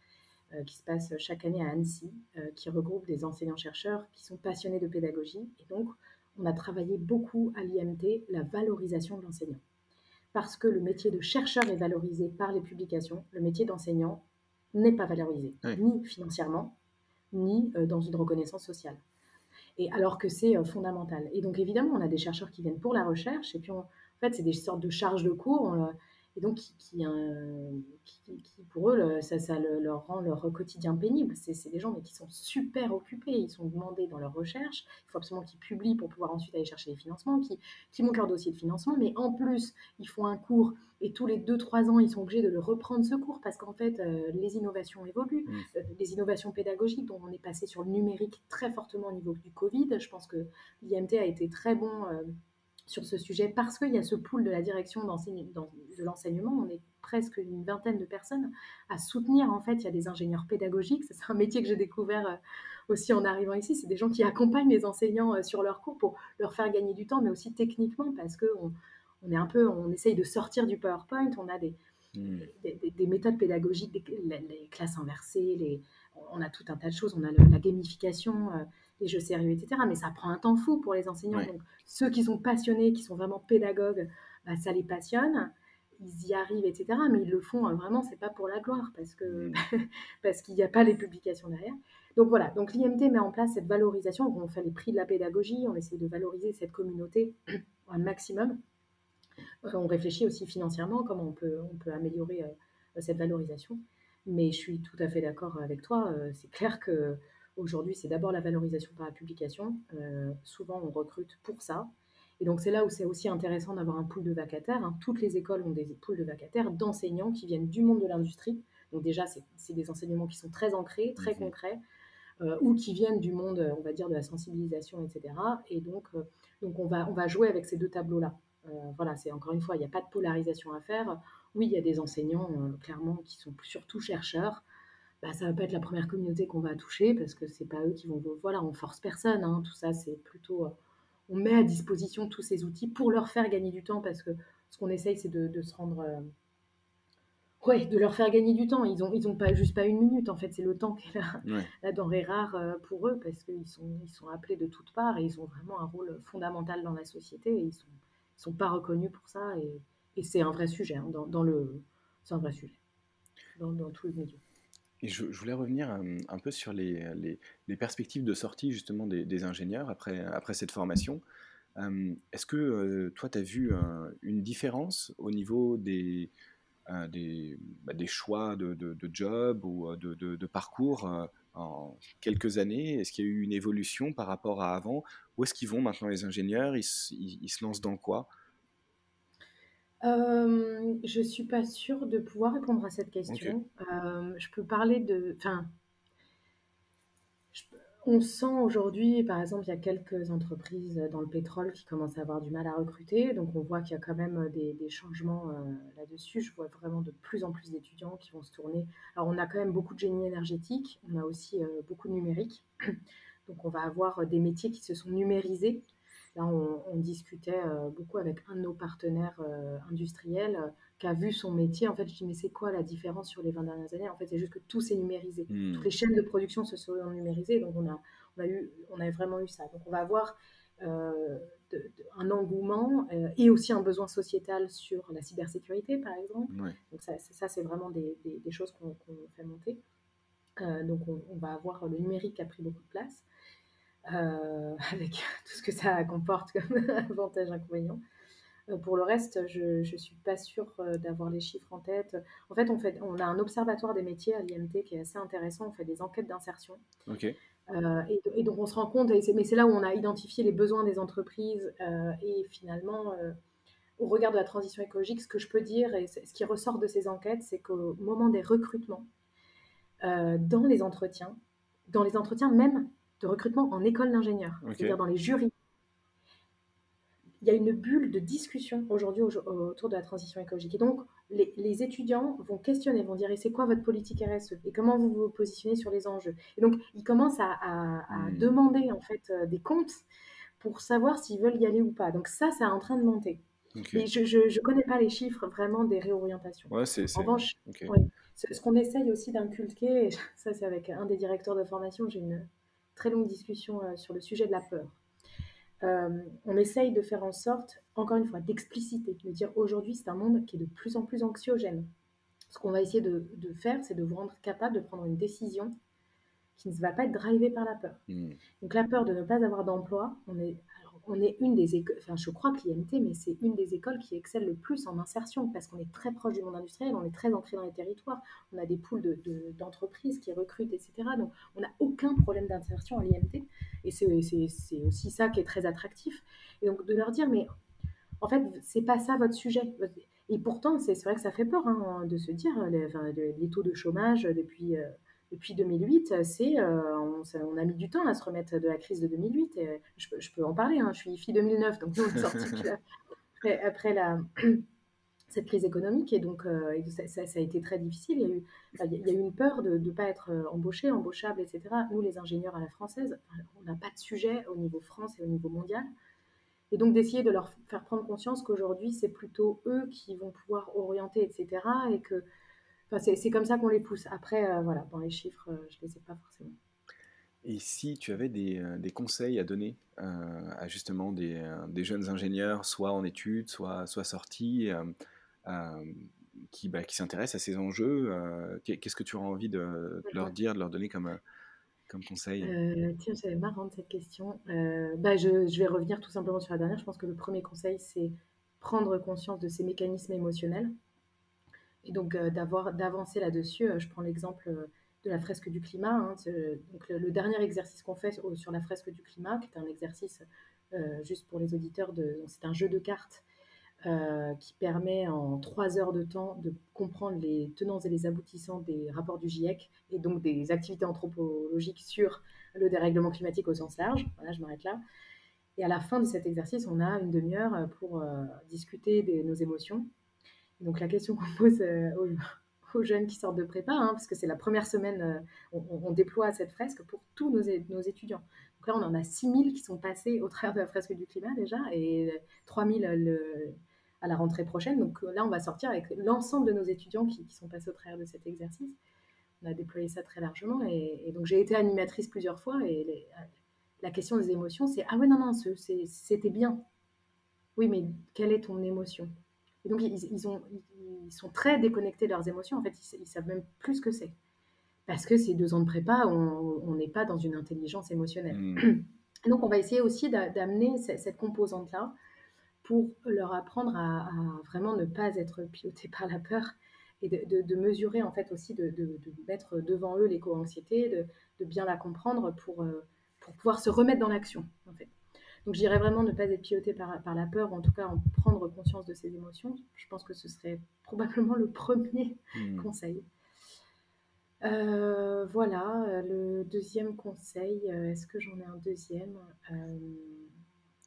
[0.54, 2.12] euh, qui se passe chaque année à Annecy,
[2.56, 5.50] qui regroupe des enseignants-chercheurs qui sont passionnés de pédagogie.
[5.60, 5.90] Et donc,
[6.38, 9.60] on a travaillé beaucoup à l'IMT la valorisation de l'enseignant.
[10.32, 14.24] Parce que le métier de chercheur est valorisé par les publications, le métier d'enseignant
[14.74, 16.76] n'est pas valorisé, ni financièrement,
[17.34, 18.96] ni dans une reconnaissance sociale.
[19.80, 21.28] Et alors que c'est fondamental.
[21.34, 23.86] Et donc évidemment, on a des chercheurs qui viennent pour la recherche, et puis on,
[24.20, 25.76] en fait, c'est des sortes de charges de cours.
[26.36, 26.74] et donc qui,
[28.06, 31.36] qui, pour eux, ça, ça leur rend leur quotidien pénible.
[31.36, 35.12] C'est des gens mais qui sont super occupés, ils sont demandés dans leur recherche, il
[35.12, 37.60] faut absolument qu'ils publient pour pouvoir ensuite aller chercher les financements, qui,
[37.92, 41.26] qui montent leur dossier de financement, mais en plus, ils font un cours et tous
[41.26, 44.32] les 2-3 ans, ils sont obligés de le reprendre ce cours parce qu'en fait, euh,
[44.34, 45.78] les innovations évoluent, mmh.
[45.78, 49.34] euh, les innovations pédagogiques dont on est passé sur le numérique très fortement au niveau
[49.34, 49.88] du Covid.
[49.98, 50.48] Je pense que
[50.82, 51.90] l'IMT a été très bon.
[52.90, 55.08] Sur ce sujet parce qu'il y a ce pool de la direction de
[56.00, 56.52] l'enseignement.
[56.52, 58.52] On est presque une vingtaine de personnes
[58.90, 59.54] à soutenir.
[59.54, 61.04] En fait, il y a des ingénieurs pédagogiques.
[61.04, 62.36] C'est un métier que j'ai découvert euh,
[62.88, 63.76] aussi en arrivant ici.
[63.76, 66.96] C'est des gens qui accompagnent les enseignants euh, sur leur cours pour leur faire gagner
[66.96, 70.66] du temps, mais aussi techniquement parce que on, est un peu, on essaye de sortir
[70.66, 71.30] du PowerPoint.
[71.38, 71.76] On a des,
[72.16, 72.40] mmh.
[72.64, 75.84] des, méthodes pédagogiques, les, classes inversées, les,
[76.32, 77.16] on a tout un tas de choses.
[77.18, 78.52] On a la gamification.
[78.52, 78.64] Euh,
[79.02, 79.82] les jeux sérieux, etc.
[79.88, 81.46] Mais ça prend un temps fou pour les enseignants.
[81.46, 84.10] Donc, ceux qui sont passionnés, qui sont vraiment pédagogues,
[84.46, 85.52] bah, ça les passionne.
[86.02, 86.98] Ils y arrivent, etc.
[87.12, 89.54] Mais ils le font hein, vraiment, c'est pas pour la gloire, parce que mmh.
[90.24, 91.74] parce qu'il n'y a pas les publications derrière.
[92.16, 92.50] Donc voilà.
[92.56, 94.26] Donc l'IMT met en place cette valorisation.
[94.38, 95.66] On fait les prix de la pédagogie.
[95.68, 97.34] On essaie de valoriser cette communauté
[97.88, 98.58] au maximum.
[99.66, 103.78] Euh, on réfléchit aussi financièrement comment on peut on peut améliorer euh, cette valorisation.
[104.26, 106.12] Mais je suis tout à fait d'accord avec toi.
[106.12, 107.18] Euh, c'est clair que
[107.60, 109.76] Aujourd'hui, c'est d'abord la valorisation par la publication.
[109.94, 111.90] Euh, souvent, on recrute pour ça.
[112.40, 114.82] Et donc, c'est là où c'est aussi intéressant d'avoir un pool de vacataires.
[114.82, 114.96] Hein.
[115.02, 118.64] Toutes les écoles ont des pools de vacataires d'enseignants qui viennent du monde de l'industrie.
[118.94, 121.40] Donc, déjà, c'est des enseignements qui sont très ancrés, très mhm.
[121.40, 121.80] concrets,
[122.40, 125.34] euh, ou qui viennent du monde, on va dire, de la sensibilisation, etc.
[125.68, 126.24] Et donc, euh,
[126.62, 128.40] donc on, va, on va jouer avec ces deux tableaux-là.
[128.96, 131.20] voilà, c'est encore une fois, il n'y a pas de polarisation à faire.
[131.56, 132.50] Oui, il y a des enseignants,
[132.82, 134.64] clairement, qui sont surtout chercheurs,
[135.22, 137.86] bah, ça va pas être la première communauté qu'on va toucher parce que c'est pas
[137.86, 138.24] eux qui vont.
[138.42, 139.44] Voilà, on force personne.
[139.44, 140.66] Hein, tout ça, c'est plutôt.
[140.66, 140.70] Euh,
[141.28, 144.32] on met à disposition tous ces outils pour leur faire gagner du temps parce que
[144.70, 146.00] ce qu'on essaye, c'est de, se rendre.
[146.00, 146.22] Euh,
[147.68, 148.86] ouais, de leur faire gagner du temps.
[148.86, 150.30] Ils ont, ils ont pas juste pas une minute.
[150.30, 151.42] En fait, c'est le temps qui est là,
[151.84, 155.18] la denrée rare euh, pour eux parce qu'ils sont, ils sont appelés de toutes parts
[155.18, 157.88] et ils ont vraiment un rôle fondamental dans la société et ils sont,
[158.38, 159.58] sont pas reconnus pour ça.
[159.58, 159.82] Et,
[160.24, 161.82] c'est un vrai sujet hein, dans, le,
[162.24, 162.80] c'est un vrai sujet
[163.60, 164.40] dans, tous les milieux.
[165.02, 167.40] Et je, voulais revenir un, peu sur les,
[167.78, 171.22] perspectives de sortie justement des, ingénieurs après, cette formation.
[171.78, 173.72] Est-ce que toi, tu as vu
[174.22, 176.30] une différence au niveau des,
[176.88, 183.00] bah, choix de, job ou de, parcours en quelques années?
[183.00, 185.04] Est-ce qu'il y a eu une évolution par rapport à avant?
[185.38, 186.76] Où est-ce qu'ils vont maintenant les ingénieurs?
[186.76, 188.28] Ils, se lancent dans quoi?
[190.06, 193.66] Euh, je suis pas sûre de pouvoir répondre à cette question.
[193.92, 195.66] Euh, je peux parler de, enfin,
[198.06, 202.18] on sent aujourd'hui, par exemple, il y a quelques entreprises dans le pétrole qui commencent
[202.18, 204.90] à avoir du mal à recruter, donc on voit qu'il y a quand même des,
[204.90, 206.42] changements euh, là-dessus.
[206.42, 208.88] Je vois vraiment de plus en plus d'étudiants qui vont se tourner.
[209.16, 212.64] Alors on a quand même beaucoup de génie énergétique, on a aussi beaucoup de numérique,
[213.50, 215.84] donc on va avoir des métiers qui se sont numérisés.
[216.36, 220.68] Là, on, discutait euh, beaucoup avec un de nos partenaires euh, industriels euh,
[221.00, 221.88] qui a vu son métier.
[221.88, 224.10] En fait, je dis, mais c'est quoi la différence sur les 20 dernières années?
[224.10, 225.48] En fait, c'est juste que tout s'est numérisé.
[225.50, 225.74] Hmm.
[225.74, 227.60] Toutes les chaînes de production se sont numérisées.
[227.60, 228.00] Donc, on a,
[228.38, 229.64] on a, eu, on a vraiment eu ça.
[229.74, 230.38] Donc, on va avoir
[230.82, 233.08] un engouement
[233.38, 236.54] et aussi un besoin sociétal sur la cybersécurité, par exemple.
[236.92, 238.96] Donc, ça, ça c'est vraiment des, des, choses qu'on
[239.36, 239.78] fait monter.
[240.60, 243.24] donc, on, on, va avoir le numérique qui a pris beaucoup de place.
[244.14, 248.00] Euh, avec tout ce que ça comporte comme avantages, inconvénients.
[248.70, 252.18] Euh, pour le reste, je ne suis pas sûre euh, d'avoir les chiffres en tête.
[252.50, 255.18] En fait, on, fait, on a un observatoire des métiers à l'IMT qui est assez
[255.18, 255.68] intéressant.
[255.70, 256.78] On fait des enquêtes d'insertion.
[257.70, 260.84] et, donc, on se rend compte, mais c'est là où on a identifié les besoins
[260.84, 261.72] des entreprises.
[262.24, 263.14] et finalement,
[264.00, 266.80] au regard de la transition écologique, ce que je peux dire et ce qui ressort
[266.80, 269.06] de ces enquêtes, c'est qu'au moment des recrutements,
[270.02, 271.38] dans les entretiens,
[271.90, 272.90] dans les entretiens même
[273.22, 275.52] de recrutement en école d'ingénieur, c'est-à-dire dans les jurys.
[277.42, 280.76] Il y a une bulle de discussion aujourd'hui autour de la transition écologique.
[280.76, 281.00] Et donc,
[281.30, 285.14] les, étudiants vont questionner, vont dire, et c'est quoi votre politique RSE Et comment vous
[285.14, 286.36] vous positionnez sur les enjeux?
[286.58, 288.38] Et donc, ils commencent à, hmm.
[288.38, 289.94] demander, en fait, euh, des comptes
[290.60, 292.12] pour savoir s'ils veulent y aller ou pas.
[292.12, 293.40] Donc ça, c'est en train de monter.
[293.94, 296.70] Mais je ne connais pas les chiffres vraiment des réorientations.
[296.70, 297.54] Ouais, c'est, en revanche,
[298.36, 302.48] ce qu'on essaye aussi d'inculquer, ça c'est avec un des directeurs de formation, j'ai une,
[303.00, 304.86] très longue discussion euh, sur le sujet de la peur.
[305.84, 310.10] Euh, on essaye de faire en sorte, encore une fois, d'expliciter, de dire aujourd'hui c'est
[310.10, 311.88] un monde qui est de plus en plus anxiogène.
[312.50, 313.24] Ce qu'on va essayer de,
[313.54, 315.74] faire, c'est de vous rendre capable de prendre une décision
[316.58, 317.96] qui ne va pas être drivée par la peur.
[318.10, 318.32] Hmm.
[318.62, 320.58] Donc la peur de ne pas avoir d'emploi, on est,
[321.08, 324.00] on est une des écoles, enfin je crois que l'IMT, mais c'est une des écoles
[324.00, 327.04] qui excelle le plus en insertion parce qu'on est très proche du monde industriel, on
[327.04, 328.22] est très ancré dans les territoires,
[328.54, 329.20] on a des poules
[329.58, 330.92] d'entreprises qui recrutent, etc.
[331.18, 333.46] Donc on n'a aucun problème d'insertion à l'IMT
[333.84, 336.24] et c'est aussi ça qui est très attractif.
[336.62, 337.48] Et donc de leur dire, mais
[338.22, 339.62] en fait, c'est pas ça votre sujet.
[340.28, 342.88] Et pourtant, c'est vrai que ça fait peur hein, de se dire, les,
[343.38, 344.78] les, taux de chômage depuis...
[344.78, 344.88] Euh,
[345.32, 349.00] depuis 2008, c'est, euh, on, a mis du temps à se remettre de la crise
[349.00, 349.58] de 2008.
[349.58, 352.38] Et je, peux en parler, hein, je suis fille 2009, donc nous on est sorti
[353.36, 354.20] après, après la,
[355.30, 358.18] cette crise économique et donc euh, ça, a été très difficile.
[358.18, 358.44] Il y a eu,
[358.92, 361.62] il y a eu une peur de ne pas être euh, embauché, embauchable, etc.
[361.92, 363.20] Nous, les ingénieurs à la française,
[363.60, 365.84] on n'a pas de sujet au niveau France et au niveau mondial.
[366.72, 370.76] Et donc d'essayer de leur faire prendre conscience qu'aujourd'hui, c'est plutôt eux qui vont pouvoir
[370.76, 371.62] orienter, etc.
[371.92, 372.24] Et que
[372.98, 374.08] c'est comme ça qu'on les pousse.
[374.08, 376.52] Après, euh, voilà, dans les chiffres, euh, je ne les ai pas forcément.
[377.44, 382.08] Et si tu avais des, euh, des conseils à donner à justement des, des, jeunes
[382.08, 384.70] ingénieurs, soit en études, soit, soit sortis,
[386.52, 388.10] qui, bah, qui s'intéressent à ces enjeux,
[388.64, 391.20] qu'est-ce que tu auras envie de, leur dire, de leur donner comme,
[391.90, 392.46] comme conseil?
[393.00, 394.40] Tiens, c'est marrant cette question.
[394.46, 396.80] bah, je, je, vais revenir tout simplement sur la dernière.
[396.80, 398.14] Je pense que le premier conseil, c'est
[398.62, 400.72] prendre conscience de ces mécanismes émotionnels
[401.90, 404.72] et donc euh, d'avoir d'avancer là-dessus, euh, je prends l'exemple euh,
[405.06, 405.96] de la fresque du climat.
[405.96, 406.16] Hein,
[406.72, 410.22] donc le, dernier exercice qu'on fait sur la fresque du climat, qui est un exercice
[411.04, 411.92] juste pour les auditeurs,
[412.28, 413.24] c'est un jeu de cartes
[414.40, 418.92] qui permet en trois heures de temps de comprendre les tenants et les aboutissants des
[418.92, 422.22] rapports du GIEC et donc des activités anthropologiques sur
[422.56, 424.06] le dérèglement climatique au sens large.
[424.18, 424.78] Voilà, je m'arrête là.
[425.58, 428.04] Et à la fin de cet exercice, on a une demi-heure pour
[428.50, 429.86] discuter de nos émotions
[430.62, 431.92] donc la question qu'on pose euh,
[432.74, 435.02] aux, jeunes qui sortent de prépa, hein, parce que c'est la première semaine,
[435.54, 437.42] euh, on, déploie cette fresque pour tous nos,
[437.82, 438.22] étudiants.
[438.60, 441.08] Donc là, on en a 6000 qui sont passés au travers de la fresque du
[441.08, 442.14] climat déjà, et
[442.46, 443.56] 3000 le,
[444.02, 444.80] à la rentrée prochaine.
[444.80, 447.98] Donc là, on va sortir avec l'ensemble de nos étudiants qui, sont passés au travers
[447.98, 448.70] de cet exercice.
[449.42, 453.08] On a déployé ça très largement, et, donc j'ai été animatrice plusieurs fois, et
[453.82, 456.62] la question des émotions, c'est ah ouais non non, c'était bien.
[457.58, 459.10] Oui, mais quelle est ton émotion?
[459.66, 460.42] Et donc, ils, ont,
[461.06, 462.58] ils, sont très déconnectés de leurs émotions.
[462.58, 464.12] En fait, ils, savent même plus ce que c'est.
[464.86, 468.38] Parce que ces deux ans de prépa, on n'est pas dans une intelligence émotionnelle.
[468.38, 468.84] Hmm.
[469.30, 471.94] donc, on va essayer aussi d'amener cette, composante-là
[472.64, 474.10] pour leur apprendre à,
[474.46, 476.46] vraiment ne pas être piloté par la peur
[477.02, 478.74] et de, mesurer en fait aussi, de,
[479.28, 480.90] mettre devant eux l'éco-anxiété,
[481.40, 482.86] de, bien la comprendre pour, euh,
[483.20, 484.90] pour pouvoir se remettre dans l'action en fait.
[485.46, 487.72] Donc je dirais vraiment ne pas être piloté par, par la peur, ou en tout
[487.72, 489.58] cas en prendre conscience de ses émotions.
[489.76, 492.62] Je pense que ce serait probablement le premier hmm.
[492.62, 493.04] conseil.
[494.44, 499.18] Euh, voilà, le deuxième conseil, euh, est-ce que j'en ai un deuxième?
[499.52, 499.78] Euh,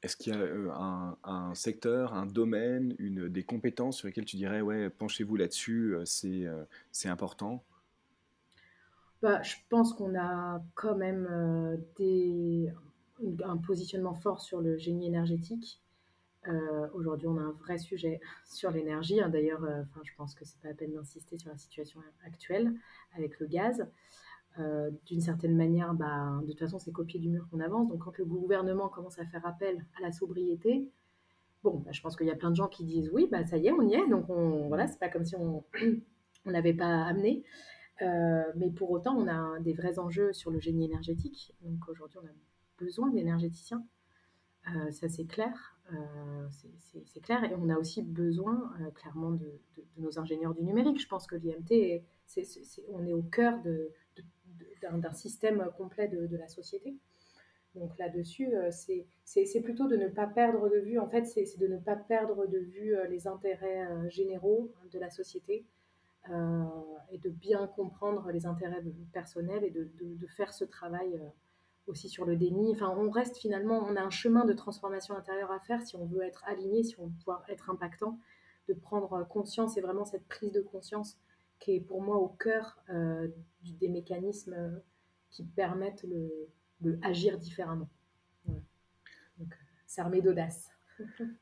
[0.03, 4.63] Est-ce qu'il y a un, secteur, un domaine, une, des compétences sur lesquelles tu dirais,
[4.63, 7.63] ouais, penchez-vous là-dessus, c'est important?
[9.21, 12.73] Bah, Je pense qu'on a quand même des,
[13.45, 15.83] un positionnement fort sur le génie énergétique.
[16.49, 19.21] Euh, aujourd'hui, on a un vrai sujet sur l'énergie.
[19.21, 19.29] Hein.
[19.29, 22.73] D'ailleurs, euh, je pense que c'est pas la peine d'insister sur la situation actuelle
[23.17, 23.87] avec le gaz.
[24.59, 27.89] Euh, d'une certaine manière, bah, de toute façon, c'est copier du mur qu'on avance.
[27.89, 30.91] Donc, quand le gouvernement commence à faire appel à la sobriété,
[31.63, 33.57] bon, bah, je pense qu'il y a plein de gens qui disent oui, bah, ça
[33.57, 34.07] y est, on y est.
[34.09, 35.65] Donc, on, voilà, c'est pas comme si on
[36.45, 37.45] n'avait pas amené.
[38.57, 41.55] mais pour autant, on a des vrais enjeux sur le génie énergétique.
[41.63, 42.33] Donc, aujourd'hui, on a
[42.79, 43.85] besoin d'énergéticiens.
[44.69, 45.77] Euh, ça, c'est clair.
[45.93, 46.49] Euh,
[47.05, 47.45] c'est clair.
[47.45, 49.61] Et on a aussi besoin, euh, clairement, de,
[49.99, 51.01] nos ingénieurs du numérique.
[51.01, 52.03] Je pense que l'IMT,
[52.89, 53.59] on est au cœur
[54.83, 56.97] d'un système complet de, la société.
[57.75, 61.79] Donc là-dessus, c'est plutôt de ne pas perdre de vue, en fait, c'est de ne
[61.79, 65.65] pas perdre de vue les intérêts généraux de la société
[66.29, 71.19] et de bien comprendre les intérêts personnels et de, de faire ce travail
[71.87, 72.73] aussi sur le déni.
[72.73, 76.07] Enfin, on reste finalement, on a un chemin de transformation intérieure à faire si on
[76.07, 78.19] veut être aligné, si on veut pouvoir être impactant,
[78.69, 81.19] de prendre conscience et vraiment cette prise de conscience
[81.59, 83.29] qui est pour moi au cœur euh,
[83.63, 84.81] des mécanismes
[85.31, 87.89] qui permettent le, agir différemment.
[88.47, 89.55] Donc,
[89.87, 90.71] s'armer d'audace.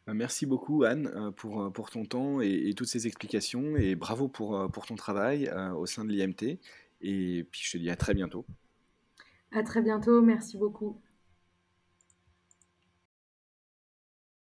[0.06, 3.94] Bah, merci beaucoup Anne euh, pour, euh, pour ton temps et, toutes ces explications et
[3.94, 6.58] bravo pour, pour ton travail au sein de l'IMT
[7.00, 8.44] et puis je te dis à très bientôt.
[9.52, 11.00] À très bientôt, merci beaucoup.